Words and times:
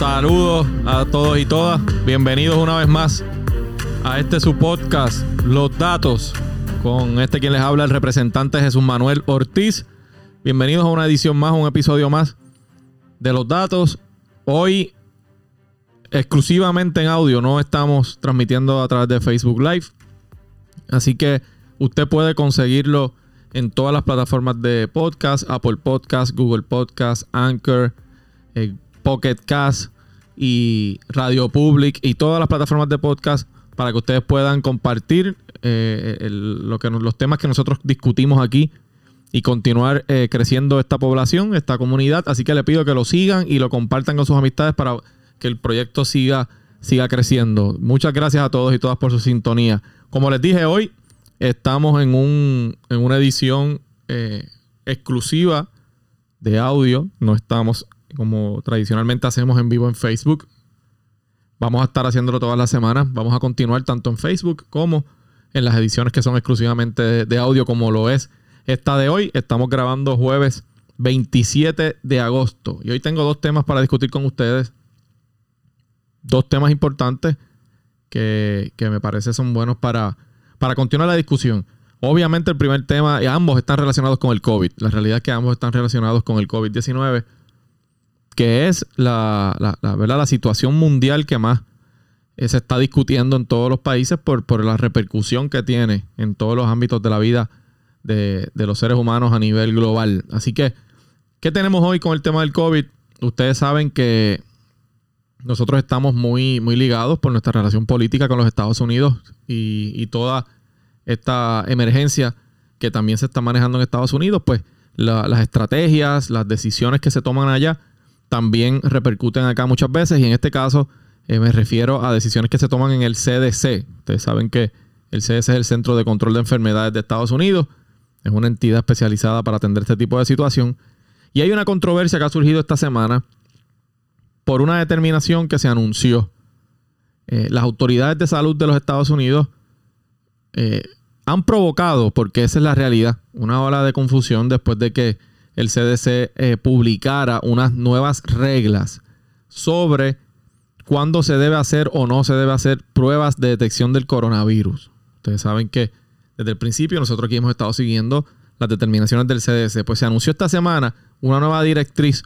Saludos 0.00 0.66
a 0.86 1.04
todos 1.04 1.36
y 1.36 1.44
todas. 1.44 1.78
Bienvenidos 2.06 2.56
una 2.56 2.78
vez 2.78 2.88
más 2.88 3.22
a 4.02 4.18
este 4.18 4.40
su 4.40 4.56
podcast, 4.56 5.22
Los 5.44 5.76
Datos, 5.76 6.32
con 6.82 7.20
este 7.20 7.38
quien 7.38 7.52
les 7.52 7.60
habla, 7.60 7.84
el 7.84 7.90
representante 7.90 8.58
Jesús 8.60 8.82
Manuel 8.82 9.22
Ortiz. 9.26 9.84
Bienvenidos 10.42 10.86
a 10.86 10.88
una 10.88 11.04
edición 11.04 11.36
más, 11.36 11.52
un 11.52 11.66
episodio 11.66 12.08
más 12.08 12.38
de 13.18 13.34
Los 13.34 13.46
Datos. 13.46 13.98
Hoy 14.46 14.94
exclusivamente 16.10 17.02
en 17.02 17.08
audio, 17.08 17.42
no 17.42 17.60
estamos 17.60 18.18
transmitiendo 18.22 18.82
a 18.82 18.88
través 18.88 19.08
de 19.08 19.20
Facebook 19.20 19.60
Live. 19.60 19.84
Así 20.88 21.14
que 21.14 21.42
usted 21.78 22.08
puede 22.08 22.34
conseguirlo 22.34 23.12
en 23.52 23.70
todas 23.70 23.92
las 23.92 24.04
plataformas 24.04 24.62
de 24.62 24.88
podcast, 24.88 25.44
Apple 25.50 25.76
Podcast, 25.76 26.34
Google 26.34 26.62
Podcast, 26.62 27.24
Anchor, 27.32 27.92
eh, 28.54 28.72
Pocket 29.02 29.36
Cast 29.44 29.92
y 30.36 31.00
Radio 31.08 31.48
Public 31.48 31.98
y 32.02 32.14
todas 32.14 32.38
las 32.38 32.48
plataformas 32.48 32.88
de 32.88 32.98
podcast 32.98 33.48
para 33.76 33.92
que 33.92 33.98
ustedes 33.98 34.22
puedan 34.22 34.62
compartir 34.62 35.36
eh, 35.62 36.28
lo 36.30 36.78
que 36.78 36.90
los 36.90 37.16
temas 37.16 37.38
que 37.38 37.48
nosotros 37.48 37.78
discutimos 37.82 38.42
aquí 38.42 38.70
y 39.32 39.42
continuar 39.42 40.04
eh, 40.08 40.28
creciendo 40.30 40.80
esta 40.80 40.98
población, 40.98 41.54
esta 41.54 41.78
comunidad. 41.78 42.24
Así 42.26 42.44
que 42.44 42.54
le 42.54 42.64
pido 42.64 42.84
que 42.84 42.94
lo 42.94 43.04
sigan 43.04 43.46
y 43.48 43.58
lo 43.58 43.70
compartan 43.70 44.16
con 44.16 44.26
sus 44.26 44.36
amistades 44.36 44.74
para 44.74 44.96
que 45.38 45.48
el 45.48 45.58
proyecto 45.58 46.04
siga, 46.04 46.48
siga 46.80 47.08
creciendo. 47.08 47.76
Muchas 47.80 48.12
gracias 48.12 48.42
a 48.42 48.50
todos 48.50 48.74
y 48.74 48.78
todas 48.78 48.96
por 48.98 49.10
su 49.10 49.20
sintonía. 49.20 49.82
Como 50.10 50.30
les 50.30 50.40
dije 50.40 50.64
hoy, 50.64 50.92
estamos 51.38 52.02
en, 52.02 52.14
un, 52.14 52.76
en 52.88 52.98
una 52.98 53.16
edición 53.16 53.80
eh, 54.08 54.48
exclusiva 54.84 55.70
de 56.40 56.58
audio. 56.58 57.08
No 57.20 57.34
estamos 57.34 57.86
como 58.16 58.62
tradicionalmente 58.62 59.26
hacemos 59.26 59.58
en 59.58 59.68
vivo 59.68 59.88
en 59.88 59.94
Facebook. 59.94 60.48
Vamos 61.58 61.82
a 61.82 61.84
estar 61.84 62.06
haciéndolo 62.06 62.40
todas 62.40 62.56
las 62.56 62.70
semanas. 62.70 63.06
Vamos 63.12 63.34
a 63.34 63.38
continuar 63.38 63.82
tanto 63.84 64.10
en 64.10 64.16
Facebook 64.16 64.66
como 64.70 65.04
en 65.52 65.64
las 65.64 65.74
ediciones 65.74 66.12
que 66.12 66.22
son 66.22 66.36
exclusivamente 66.36 67.26
de, 67.26 67.38
audio, 67.38 67.64
como 67.64 67.90
lo 67.90 68.08
es 68.08 68.30
esta 68.66 68.96
de 68.96 69.08
hoy. 69.08 69.30
Estamos 69.34 69.68
grabando 69.68 70.16
jueves 70.16 70.64
27 70.98 71.96
de 72.02 72.20
agosto. 72.20 72.80
Y 72.82 72.90
hoy 72.90 73.00
tengo 73.00 73.22
dos 73.24 73.40
temas 73.40 73.64
para 73.64 73.80
discutir 73.80 74.10
con 74.10 74.24
ustedes. 74.24 74.72
Dos 76.22 76.48
temas 76.48 76.70
importantes 76.70 77.36
que, 78.08 78.72
me 78.78 79.00
parece 79.00 79.32
son 79.32 79.52
buenos 79.52 79.76
para, 79.76 80.16
para 80.58 80.74
continuar 80.74 81.08
la 81.08 81.16
discusión. 81.16 81.66
Obviamente 82.00 82.50
el 82.50 82.56
primer 82.56 82.86
tema, 82.86 83.18
ambos 83.28 83.58
están 83.58 83.76
relacionados 83.76 84.18
con 84.18 84.32
el 84.32 84.40
COVID. 84.40 84.72
La 84.78 84.88
realidad 84.88 85.18
es 85.18 85.22
que 85.22 85.32
ambos 85.32 85.52
están 85.52 85.72
relacionados 85.72 86.22
con 86.22 86.38
el 86.38 86.48
COVID-19 86.48 87.24
que 88.36 88.68
es 88.68 88.86
la, 88.96 89.56
¿verdad? 89.82 90.18
la 90.18 90.26
situación 90.26 90.74
mundial 90.74 91.26
que 91.26 91.38
más 91.38 91.62
eh, 92.36 92.48
se 92.48 92.58
está 92.58 92.78
discutiendo 92.78 93.36
en 93.36 93.46
todos 93.46 93.68
los 93.68 93.80
países 93.80 94.18
por, 94.18 94.44
por, 94.44 94.64
la 94.64 94.76
repercusión 94.76 95.50
que 95.50 95.62
tiene 95.62 96.04
en 96.16 96.34
todos 96.34 96.56
los 96.56 96.66
ámbitos 96.66 97.02
de 97.02 97.10
la 97.10 97.18
vida 97.18 97.50
de, 98.02 98.50
los 98.54 98.78
seres 98.78 98.96
humanos 98.96 99.32
a 99.32 99.38
nivel 99.38 99.74
global. 99.74 100.24
Así 100.30 100.52
que, 100.52 100.74
¿qué 101.40 101.52
tenemos 101.52 101.82
hoy 101.84 102.00
con 102.00 102.12
el 102.12 102.22
tema 102.22 102.40
del 102.40 102.52
COVID? 102.52 102.84
Ustedes 103.20 103.58
saben 103.58 103.90
que 103.90 104.42
nosotros 105.44 105.78
estamos 105.78 106.14
muy, 106.14 106.60
muy 106.60 106.76
ligados 106.76 107.18
por 107.18 107.32
nuestra 107.32 107.52
relación 107.52 107.86
política 107.86 108.28
con 108.28 108.38
los 108.38 108.46
Estados 108.46 108.80
Unidos 108.80 109.18
y, 109.46 110.06
toda 110.06 110.46
esta 111.06 111.64
emergencia 111.68 112.36
que 112.78 112.90
también 112.90 113.18
se 113.18 113.26
está 113.26 113.40
manejando 113.40 113.78
en 113.78 113.82
Estados 113.82 114.12
Unidos, 114.12 114.42
pues 114.44 114.62
las 114.96 115.40
estrategias, 115.40 116.30
las 116.30 116.46
decisiones 116.46 117.00
que 117.00 117.10
se 117.10 117.22
toman 117.22 117.48
allá, 117.48 117.80
también 118.30 118.80
repercuten 118.82 119.44
acá 119.44 119.66
muchas 119.66 119.90
veces 119.92 120.20
y 120.20 120.24
en 120.24 120.32
este 120.32 120.50
caso 120.50 120.88
eh, 121.28 121.38
me 121.40 121.52
refiero 121.52 122.04
a 122.04 122.14
decisiones 122.14 122.48
que 122.48 122.58
se 122.58 122.68
toman 122.68 122.92
en 122.92 123.02
el 123.02 123.14
CDC. 123.14 123.86
Ustedes 123.98 124.22
saben 124.22 124.48
que 124.48 124.72
el 125.10 125.20
CDC 125.20 125.38
es 125.40 125.48
el 125.50 125.64
Centro 125.64 125.96
de 125.96 126.04
Control 126.04 126.32
de 126.32 126.40
Enfermedades 126.40 126.92
de 126.92 127.00
Estados 127.00 127.32
Unidos. 127.32 127.66
Es 128.24 128.32
una 128.32 128.46
entidad 128.46 128.78
especializada 128.78 129.42
para 129.42 129.58
atender 129.58 129.82
este 129.82 129.96
tipo 129.96 130.18
de 130.18 130.24
situación. 130.24 130.78
Y 131.32 131.42
hay 131.42 131.50
una 131.50 131.64
controversia 131.64 132.18
que 132.18 132.24
ha 132.24 132.28
surgido 132.30 132.60
esta 132.60 132.76
semana 132.76 133.24
por 134.44 134.62
una 134.62 134.78
determinación 134.78 135.48
que 135.48 135.58
se 135.58 135.68
anunció. 135.68 136.30
Eh, 137.26 137.48
las 137.50 137.64
autoridades 137.64 138.16
de 138.16 138.26
salud 138.26 138.56
de 138.56 138.66
los 138.66 138.76
Estados 138.76 139.10
Unidos 139.10 139.48
eh, 140.52 140.82
han 141.26 141.42
provocado, 141.42 142.12
porque 142.12 142.44
esa 142.44 142.60
es 142.60 142.62
la 142.62 142.74
realidad, 142.74 143.18
una 143.32 143.62
ola 143.62 143.84
de 143.84 143.92
confusión 143.92 144.48
después 144.48 144.78
de 144.78 144.92
que 144.92 145.18
el 145.56 145.68
CDC 145.68 146.32
eh, 146.36 146.56
publicara 146.56 147.40
unas 147.42 147.72
nuevas 147.72 148.22
reglas 148.22 149.02
sobre 149.48 150.18
cuándo 150.84 151.22
se 151.22 151.36
debe 151.36 151.56
hacer 151.56 151.90
o 151.92 152.06
no 152.06 152.24
se 152.24 152.34
debe 152.34 152.52
hacer 152.52 152.82
pruebas 152.92 153.36
de 153.36 153.48
detección 153.48 153.92
del 153.92 154.06
coronavirus. 154.06 154.90
Ustedes 155.16 155.42
saben 155.42 155.68
que 155.68 155.92
desde 156.36 156.52
el 156.52 156.58
principio 156.58 156.98
nosotros 156.98 157.26
aquí 157.26 157.36
hemos 157.36 157.50
estado 157.50 157.72
siguiendo 157.72 158.26
las 158.58 158.68
determinaciones 158.68 159.26
del 159.26 159.40
CDC. 159.40 159.84
Pues 159.84 159.98
se 159.98 160.06
anunció 160.06 160.30
esta 160.30 160.48
semana 160.48 160.94
una 161.20 161.40
nueva 161.40 161.62
directriz 161.62 162.22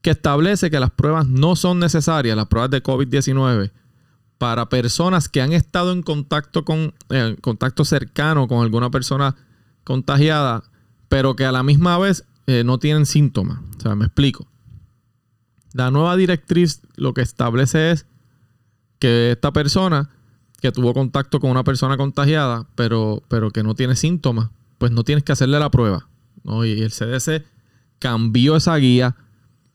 que 0.00 0.10
establece 0.10 0.70
que 0.70 0.80
las 0.80 0.90
pruebas 0.90 1.26
no 1.26 1.54
son 1.56 1.78
necesarias, 1.78 2.36
las 2.36 2.46
pruebas 2.46 2.70
de 2.70 2.82
COVID-19, 2.82 3.70
para 4.38 4.68
personas 4.68 5.28
que 5.28 5.40
han 5.40 5.52
estado 5.52 5.92
en 5.92 6.02
contacto 6.02 6.64
con 6.64 6.92
eh, 7.10 7.36
contacto 7.40 7.84
cercano 7.84 8.48
con 8.48 8.62
alguna 8.62 8.90
persona 8.90 9.36
contagiada 9.84 10.64
pero 11.12 11.36
que 11.36 11.44
a 11.44 11.52
la 11.52 11.62
misma 11.62 11.98
vez 11.98 12.24
eh, 12.46 12.64
no 12.64 12.78
tienen 12.78 13.04
síntomas. 13.04 13.58
O 13.76 13.80
sea, 13.82 13.94
me 13.94 14.06
explico. 14.06 14.48
La 15.74 15.90
nueva 15.90 16.16
directriz 16.16 16.80
lo 16.96 17.12
que 17.12 17.20
establece 17.20 17.90
es 17.90 18.06
que 18.98 19.32
esta 19.32 19.52
persona 19.52 20.08
que 20.62 20.72
tuvo 20.72 20.94
contacto 20.94 21.38
con 21.38 21.50
una 21.50 21.64
persona 21.64 21.98
contagiada, 21.98 22.66
pero, 22.76 23.22
pero 23.28 23.50
que 23.50 23.62
no 23.62 23.74
tiene 23.74 23.94
síntomas, 23.94 24.48
pues 24.78 24.90
no 24.90 25.04
tienes 25.04 25.22
que 25.22 25.32
hacerle 25.32 25.58
la 25.58 25.70
prueba. 25.70 26.08
Y 26.44 26.80
el 26.80 26.92
CDC 26.92 27.44
cambió 27.98 28.56
esa 28.56 28.74
guía 28.76 29.14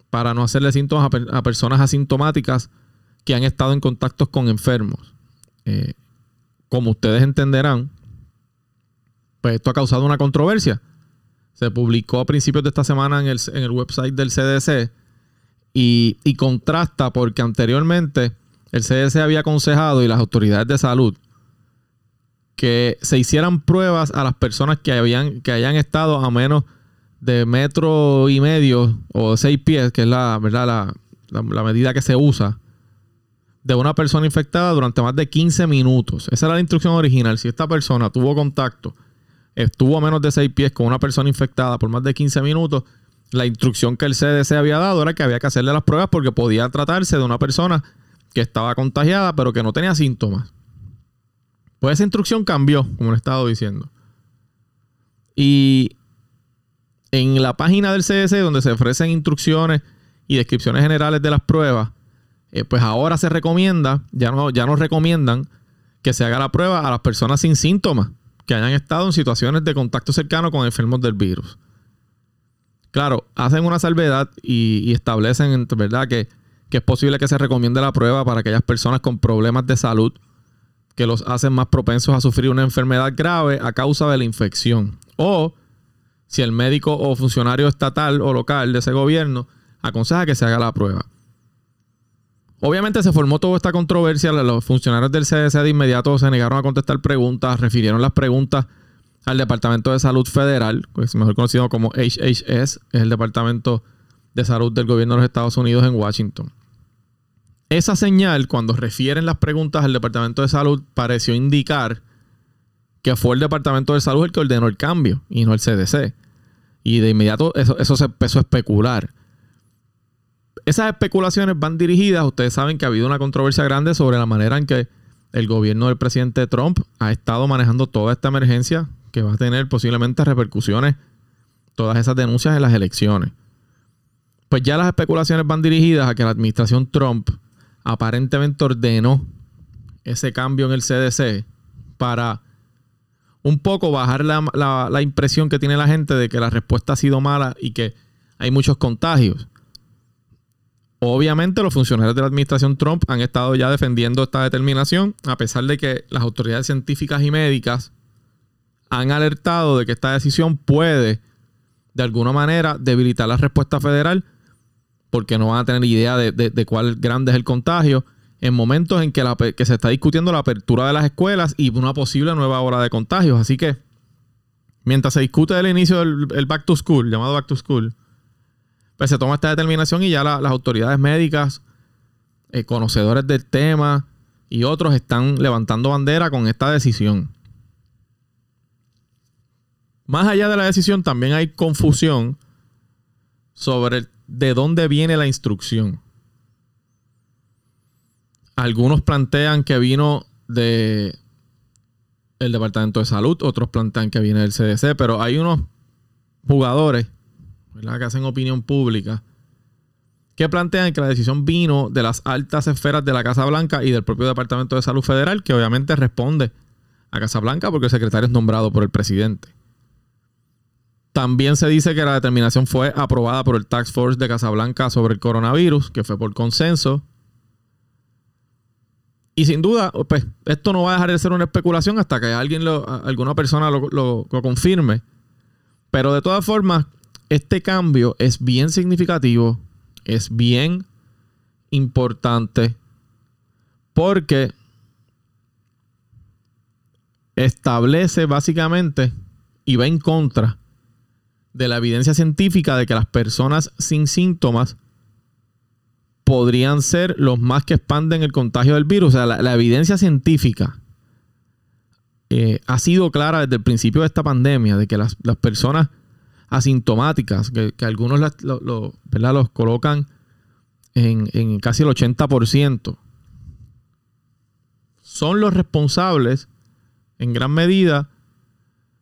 para 0.09 0.33
no 0.33 0.41
hacerle 0.41 0.71
síntomas 0.71 1.07
a, 1.31 1.43
personas 1.43 1.81
asintomáticas 1.81 2.71
que 3.25 3.35
han 3.35 3.43
estado 3.43 3.73
en 3.73 3.79
contacto 3.79 4.25
con 4.31 4.47
enfermos. 4.47 5.13
Eh, 5.65 5.93
como 6.67 6.89
ustedes 6.89 7.21
entenderán, 7.21 7.91
pues 9.41 9.53
esto 9.53 9.69
ha 9.69 9.73
causado 9.73 10.03
una 10.03 10.17
controversia 10.17 10.81
se 11.57 11.71
publicó 11.71 12.19
a 12.19 12.25
principios 12.25 12.63
de 12.63 12.69
esta 12.69 12.83
semana 12.83 13.19
en 13.19 13.27
el, 13.27 13.71
website 13.71 14.13
del 14.13 14.29
CDC 14.29 14.91
y, 15.73 16.35
contrasta 16.35 17.11
porque 17.11 17.41
anteriormente 17.41 18.33
el 18.71 18.83
CDC 18.83 19.15
había 19.17 19.39
aconsejado 19.39 20.03
y 20.03 20.07
las 20.07 20.19
autoridades 20.19 20.67
de 20.67 20.77
salud 20.77 21.15
que 22.55 22.99
se 23.01 23.17
hicieran 23.17 23.61
pruebas 23.61 24.11
a 24.11 24.23
las 24.23 24.35
personas 24.35 24.77
que, 24.79 24.91
habían, 24.91 25.41
que 25.41 25.51
hayan 25.51 25.75
estado 25.75 26.17
a 26.17 26.29
menos 26.29 26.63
de 27.21 27.47
metro 27.47 28.29
y 28.29 28.39
medio 28.39 28.99
o 29.13 29.35
seis 29.35 29.57
pies, 29.57 29.91
que 29.91 30.01
es 30.01 30.07
la, 30.07 30.37
¿verdad? 30.39 30.67
La, 30.67 30.93
la, 31.29 31.63
medida 31.63 31.93
que 31.93 32.01
se 32.03 32.15
usa, 32.15 32.59
de 33.63 33.73
una 33.73 33.95
persona 33.95 34.27
infectada 34.27 34.71
durante 34.73 35.01
más 35.01 35.15
de 35.15 35.27
15 35.27 35.65
minutos. 35.67 36.29
Esa 36.31 36.45
era 36.45 36.55
la 36.55 36.61
instrucción 36.61 36.93
original. 36.93 37.37
Si 37.37 37.47
esta 37.47 37.67
persona 37.67 38.11
tuvo 38.11 38.35
contacto 38.35 38.95
estuvo 39.57 39.97
a 39.97 40.01
menos 40.01 40.21
de 40.21 40.31
6 40.31 40.51
pies 40.53 40.71
con 40.71 40.85
una 40.85 40.99
persona 40.99 41.27
infectada 41.27 41.79
por 41.79 41.89
más 41.89 42.03
de 42.03 42.13
15 42.13 42.41
minutos, 42.43 42.83
la 43.31 43.45
instrucción 43.45 43.97
que 43.97 44.05
el 44.05 44.13
CDC 44.13 44.51
había 44.51 44.77
dado 44.77 45.01
era 45.01 45.15
que 45.15 45.23
había 45.23 45.39
que 45.39 45.47
hacerle 45.47 45.73
las 45.73 45.83
pruebas 45.83 46.09
porque 46.11 46.31
podía 46.31 46.69
tratarse 46.69 47.17
de 47.17 47.23
una 47.23 47.39
persona 47.39 47.83
que 48.33 48.41
estaba 48.41 48.75
contagiada 48.75 49.35
pero 49.35 49.51
que 49.53 49.63
no 49.63 49.73
tenía 49.73 49.95
síntomas. 49.95 50.53
Pues 51.79 51.93
esa 51.93 52.03
instrucción 52.03 52.43
cambió, 52.43 52.87
como 52.97 53.09
le 53.09 53.15
he 53.15 53.17
estado 53.17 53.47
diciendo. 53.47 53.89
Y 55.35 55.97
en 57.11 57.41
la 57.41 57.57
página 57.57 57.91
del 57.91 58.03
CDC, 58.03 58.39
donde 58.41 58.61
se 58.61 58.71
ofrecen 58.71 59.09
instrucciones 59.09 59.81
y 60.27 60.37
descripciones 60.37 60.83
generales 60.83 61.21
de 61.21 61.31
las 61.31 61.41
pruebas, 61.41 61.89
eh, 62.51 62.63
pues 62.63 62.83
ahora 62.83 63.17
se 63.17 63.29
recomienda, 63.29 64.03
ya 64.11 64.29
no, 64.31 64.51
ya 64.51 64.67
no 64.67 64.75
recomiendan 64.75 65.49
que 66.03 66.13
se 66.13 66.23
haga 66.25 66.37
la 66.37 66.51
prueba 66.51 66.87
a 66.87 66.91
las 66.91 66.99
personas 66.99 67.41
sin 67.41 67.55
síntomas 67.55 68.09
que 68.47 68.55
hayan 68.55 68.71
estado 68.71 69.05
en 69.05 69.13
situaciones 69.13 69.63
de 69.63 69.75
contacto 69.75 70.13
cercano 70.13 70.49
con 70.49 70.65
enfermos 70.65 71.01
del 71.01 71.13
virus. 71.13 71.59
Claro, 72.91 73.27
hacen 73.35 73.65
una 73.65 73.77
salvedad 73.77 74.31
y, 74.41 74.91
establecen, 74.93 75.67
¿verdad?, 75.75 76.07
que, 76.07 76.29
que 76.69 76.77
es 76.77 76.83
posible 76.83 77.19
que 77.19 77.27
se 77.27 77.37
recomiende 77.37 77.81
la 77.81 77.91
prueba 77.91 78.23
para 78.25 78.39
aquellas 78.39 78.63
personas 78.63 79.01
con 79.01 79.19
problemas 79.19 79.67
de 79.67 79.77
salud 79.77 80.13
que 80.95 81.05
los 81.05 81.21
hacen 81.27 81.53
más 81.53 81.67
propensos 81.67 82.15
a 82.15 82.21
sufrir 82.21 82.49
una 82.49 82.63
enfermedad 82.63 83.13
grave 83.15 83.59
a 83.61 83.73
causa 83.73 84.09
de 84.09 84.17
la 84.17 84.23
infección. 84.23 84.97
O 85.17 85.53
si 86.25 86.41
el 86.41 86.51
médico 86.51 86.97
o 86.97 87.15
funcionario 87.15 87.67
estatal 87.67 88.21
o 88.21 88.33
local 88.33 88.73
de 88.73 88.79
ese 88.79 88.93
gobierno 88.93 89.47
aconseja 89.81 90.25
que 90.25 90.35
se 90.35 90.45
haga 90.45 90.57
la 90.57 90.73
prueba. 90.73 91.05
Obviamente 92.59 93.03
se 93.03 93.13
formó 93.13 93.39
toda 93.39 93.57
esta 93.57 93.71
controversia. 93.71 94.31
Los 94.31 94.65
funcionarios 94.65 95.11
del 95.11 95.25
CDC 95.25 95.61
de 95.61 95.69
inmediato 95.69 96.17
se 96.17 96.31
negaron 96.31 96.57
a 96.57 96.63
contestar 96.63 97.01
preguntas, 97.01 97.59
refirieron 97.59 98.01
las 98.01 98.11
preguntas 98.11 98.65
al 99.25 99.37
Departamento 99.37 99.91
de 99.91 99.99
Salud 99.99 100.25
Federal, 100.25 100.87
que 100.95 101.03
es 101.03 101.15
mejor 101.15 101.35
conocido 101.35 101.69
como 101.69 101.91
HHS, 101.91 102.43
es 102.47 102.79
el 102.93 103.09
Departamento 103.09 103.83
de 104.33 104.45
Salud 104.45 104.71
del 104.71 104.85
gobierno 104.85 105.15
de 105.15 105.21
los 105.21 105.25
Estados 105.25 105.57
Unidos 105.57 105.85
en 105.85 105.95
Washington. 105.95 106.51
Esa 107.69 107.97
señal, 107.97 108.47
cuando 108.47 108.73
refieren 108.73 109.25
las 109.25 109.37
preguntas 109.37 109.83
al 109.83 109.91
Departamento 109.91 110.41
de 110.41 110.47
Salud, 110.47 110.81
pareció 110.93 111.35
indicar 111.35 112.01
que 113.01 113.15
fue 113.15 113.35
el 113.35 113.41
Departamento 113.41 113.93
de 113.93 114.01
Salud 114.01 114.23
el 114.23 114.31
que 114.31 114.39
ordenó 114.39 114.67
el 114.67 114.77
cambio 114.77 115.21
y 115.29 115.45
no 115.45 115.53
el 115.53 115.59
CDC. 115.59 116.13
Y 116.83 116.99
de 116.99 117.09
inmediato 117.09 117.53
eso, 117.55 117.77
eso 117.77 117.97
se 117.97 118.05
empezó 118.05 118.39
a 118.39 118.43
especular. 118.43 119.13
Esas 120.67 120.89
especulaciones 120.89 121.57
van 121.57 121.77
dirigidas, 121.77 122.25
ustedes 122.25 122.53
saben 122.53 122.77
que 122.77 122.83
ha 122.83 122.89
habido 122.89 123.07
una 123.07 123.17
controversia 123.17 123.63
grande 123.63 123.95
sobre 123.95 124.17
la 124.17 124.25
manera 124.25 124.57
en 124.57 124.65
que 124.65 124.89
el 125.31 125.47
gobierno 125.47 125.87
del 125.87 125.95
presidente 125.95 126.45
Trump 126.45 126.79
ha 126.99 127.13
estado 127.13 127.47
manejando 127.47 127.87
toda 127.87 128.11
esta 128.11 128.27
emergencia 128.27 128.89
que 129.13 129.21
va 129.21 129.35
a 129.35 129.37
tener 129.37 129.69
posiblemente 129.69 130.25
repercusiones, 130.25 130.97
todas 131.75 131.97
esas 131.97 132.17
denuncias 132.17 132.53
en 132.53 132.61
las 132.61 132.73
elecciones. 132.73 133.31
Pues 134.49 134.61
ya 134.61 134.75
las 134.75 134.87
especulaciones 134.87 135.47
van 135.47 135.61
dirigidas 135.61 136.09
a 136.09 136.15
que 136.15 136.25
la 136.25 136.31
administración 136.31 136.91
Trump 136.91 137.29
aparentemente 137.85 138.65
ordenó 138.65 139.25
ese 140.03 140.33
cambio 140.33 140.65
en 140.65 140.73
el 140.73 140.81
CDC 140.81 141.45
para 141.95 142.41
un 143.41 143.59
poco 143.59 143.89
bajar 143.89 144.25
la, 144.25 145.01
impresión 145.01 145.47
que 145.47 145.59
tiene 145.59 145.77
la 145.77 145.87
gente 145.87 146.13
de 146.13 146.27
que 146.27 146.41
la 146.41 146.49
respuesta 146.49 146.91
ha 146.91 146.97
sido 146.97 147.21
mala 147.21 147.55
y 147.57 147.71
que 147.71 147.95
hay 148.37 148.51
muchos 148.51 148.75
contagios. 148.75 149.47
Obviamente 150.99 151.61
los 151.61 151.73
funcionarios 151.73 152.15
de 152.15 152.21
la 152.21 152.27
administración 152.27 152.75
Trump 152.75 153.03
han 153.07 153.21
estado 153.21 153.55
ya 153.55 153.69
defendiendo 153.69 154.23
esta 154.23 154.43
determinación, 154.43 155.15
a 155.25 155.37
pesar 155.37 155.63
de 155.65 155.77
que 155.77 156.05
las 156.09 156.23
autoridades 156.23 156.65
científicas 156.65 157.21
y 157.21 157.29
médicas 157.29 157.91
han 158.89 159.11
alertado 159.11 159.77
de 159.77 159.85
que 159.85 159.91
esta 159.91 160.13
decisión 160.13 160.57
puede, 160.57 161.21
de 161.93 162.03
alguna 162.03 162.31
manera, 162.31 162.77
debilitar 162.79 163.27
la 163.27 163.37
respuesta 163.37 163.79
federal, 163.79 164.23
porque 165.11 165.37
no 165.37 165.47
van 165.47 165.59
a 165.59 165.65
tener 165.65 165.83
idea 165.85 166.17
de, 166.17 166.65
cuál 166.65 166.95
grande 166.95 167.31
es 167.31 167.35
el 167.35 167.43
contagio, 167.43 168.03
en 168.39 168.53
momentos 168.53 169.01
en 169.01 169.11
que, 169.11 169.23
que 169.55 169.65
se 169.65 169.75
está 169.75 169.89
discutiendo 169.89 170.31
la 170.31 170.39
apertura 170.39 170.87
de 170.87 170.93
las 170.93 171.05
escuelas 171.05 171.53
y 171.57 171.69
una 171.69 171.93
posible 171.93 172.33
nueva 172.33 172.61
ola 172.61 172.81
de 172.81 172.89
contagios. 172.89 173.39
Así 173.39 173.57
que, 173.57 173.77
mientras 174.83 175.13
se 175.13 175.21
discute 175.21 175.59
el 175.59 175.67
inicio 175.67 175.99
del 175.99 176.45
Back 176.47 176.65
to 176.65 176.75
School, 176.75 177.11
llamado 177.11 177.33
Back 177.33 177.47
to 177.47 177.55
School, 177.55 177.95
pues 178.97 179.09
se 179.09 179.17
toma 179.17 179.35
esta 179.35 179.49
determinación 179.49 180.03
y 180.03 180.09
ya 180.09 180.23
las 180.23 180.51
autoridades 180.51 180.99
médicas, 180.99 181.61
eh, 182.51 182.63
conocedores 182.65 183.25
del 183.27 183.45
tema 183.45 184.07
y 184.49 184.63
otros 184.63 184.95
están 184.95 185.35
levantando 185.35 185.89
bandera 185.89 186.29
con 186.29 186.47
esta 186.47 186.71
decisión. 186.71 187.31
Más 190.05 190.27
allá 190.27 190.49
de 190.49 190.57
la 190.57 190.65
decisión, 190.65 191.03
también 191.03 191.33
hay 191.33 191.49
confusión 191.49 192.37
sobre 193.53 194.07
de 194.27 194.53
dónde 194.53 194.87
viene 194.87 195.17
la 195.17 195.27
instrucción. 195.27 196.01
Algunos 198.55 199.01
plantean 199.01 199.63
que 199.63 199.77
vino 199.77 200.25
de 200.47 201.17
el 202.39 202.51
Departamento 202.51 202.99
de 203.01 203.05
Salud, 203.05 203.37
otros 203.41 203.69
plantean 203.69 204.09
que 204.09 204.19
viene 204.19 204.39
del 204.39 204.53
CDC, 204.53 204.95
pero 204.95 205.21
hay 205.21 205.37
unos 205.37 205.61
jugadores 206.47 207.07
que 207.81 208.03
hacen 208.03 208.23
opinión 208.23 208.61
pública, 208.61 209.23
que 210.35 210.49
plantean 210.49 210.93
que 210.93 211.01
la 211.01 211.07
decisión 211.07 211.45
vino 211.45 211.89
de 211.89 212.03
las 212.03 212.21
altas 212.23 212.67
esferas 212.67 213.03
de 213.03 213.11
la 213.11 213.23
Casa 213.23 213.43
Blanca 213.45 213.83
y 213.83 213.91
del 213.91 214.03
propio 214.03 214.27
Departamento 214.27 214.75
de 214.75 214.83
Salud 214.83 215.01
Federal, 215.01 215.43
que 215.43 215.53
obviamente 215.53 215.95
responde 215.95 216.51
a 217.11 217.19
Casa 217.19 217.39
Blanca 217.39 217.71
porque 217.71 217.87
el 217.87 217.91
secretario 217.91 218.27
es 218.27 218.31
nombrado 218.31 218.71
por 218.71 218.83
el 218.83 218.89
presidente. 218.89 219.49
También 221.11 221.55
se 221.55 221.67
dice 221.67 221.95
que 221.95 222.05
la 222.05 222.13
determinación 222.13 222.67
fue 222.67 222.93
aprobada 222.95 223.43
por 223.43 223.55
el 223.55 223.65
Task 223.65 223.91
Force 223.91 224.19
de 224.19 224.27
Casablanca 224.27 224.91
sobre 224.91 225.15
el 225.15 225.19
coronavirus, 225.19 225.89
que 225.89 226.03
fue 226.03 226.19
por 226.19 226.31
consenso. 226.35 227.03
Y 229.33 229.45
sin 229.45 229.63
duda, 229.63 229.91
pues, 230.07 230.27
esto 230.45 230.73
no 230.73 230.83
va 230.83 230.91
a 230.91 230.93
dejar 230.93 231.09
de 231.09 231.17
ser 231.17 231.31
una 231.31 231.45
especulación 231.45 231.97
hasta 231.97 232.19
que 232.19 232.27
alguien 232.27 232.61
alguna 232.67 233.33
persona 233.33 233.71
lo, 233.71 233.89
lo 233.89 234.41
confirme. 234.43 235.01
Pero 235.89 236.13
de 236.13 236.21
todas 236.21 236.45
formas, 236.45 236.85
este 237.29 237.61
cambio 237.61 238.15
es 238.19 238.43
bien 238.43 238.69
significativo, 238.69 239.59
es 240.05 240.35
bien 240.35 240.85
importante, 241.69 242.75
porque 243.93 244.51
establece 247.35 248.25
básicamente 248.25 249.13
y 249.65 249.75
va 249.75 249.87
en 249.87 249.99
contra 249.99 250.57
de 251.53 251.67
la 251.67 251.77
evidencia 251.77 252.13
científica 252.13 252.77
de 252.77 252.85
que 252.85 252.93
las 252.93 253.05
personas 253.05 253.71
sin 253.77 254.07
síntomas 254.07 254.77
podrían 256.23 256.81
ser 256.81 257.15
los 257.17 257.39
más 257.39 257.63
que 257.63 257.75
expanden 257.75 258.21
el 258.21 258.31
contagio 258.31 258.75
del 258.75 258.83
virus. 258.83 259.15
O 259.15 259.17
sea, 259.17 259.25
la, 259.25 259.53
evidencia 259.53 259.97
científica 259.97 260.79
eh, 262.29 262.59
ha 262.67 262.79
sido 262.79 263.11
clara 263.11 263.41
desde 263.41 263.55
el 263.55 263.63
principio 263.63 264.01
de 264.01 264.07
esta 264.07 264.23
pandemia 264.23 264.77
de 264.77 264.87
que 264.87 264.97
las, 264.97 265.15
las 265.23 265.37
personas 265.37 265.89
asintomáticas, 266.49 267.51
que, 267.51 267.73
algunos 267.85 268.19
los 268.41 269.49
colocan 269.49 270.07
en, 270.93 271.59
casi 271.59 271.83
el 271.83 271.89
80%, 271.89 272.97
son 275.01 275.39
los 275.39 275.53
responsables 275.53 276.47
en 277.19 277.33
gran 277.33 277.51
medida 277.51 278.09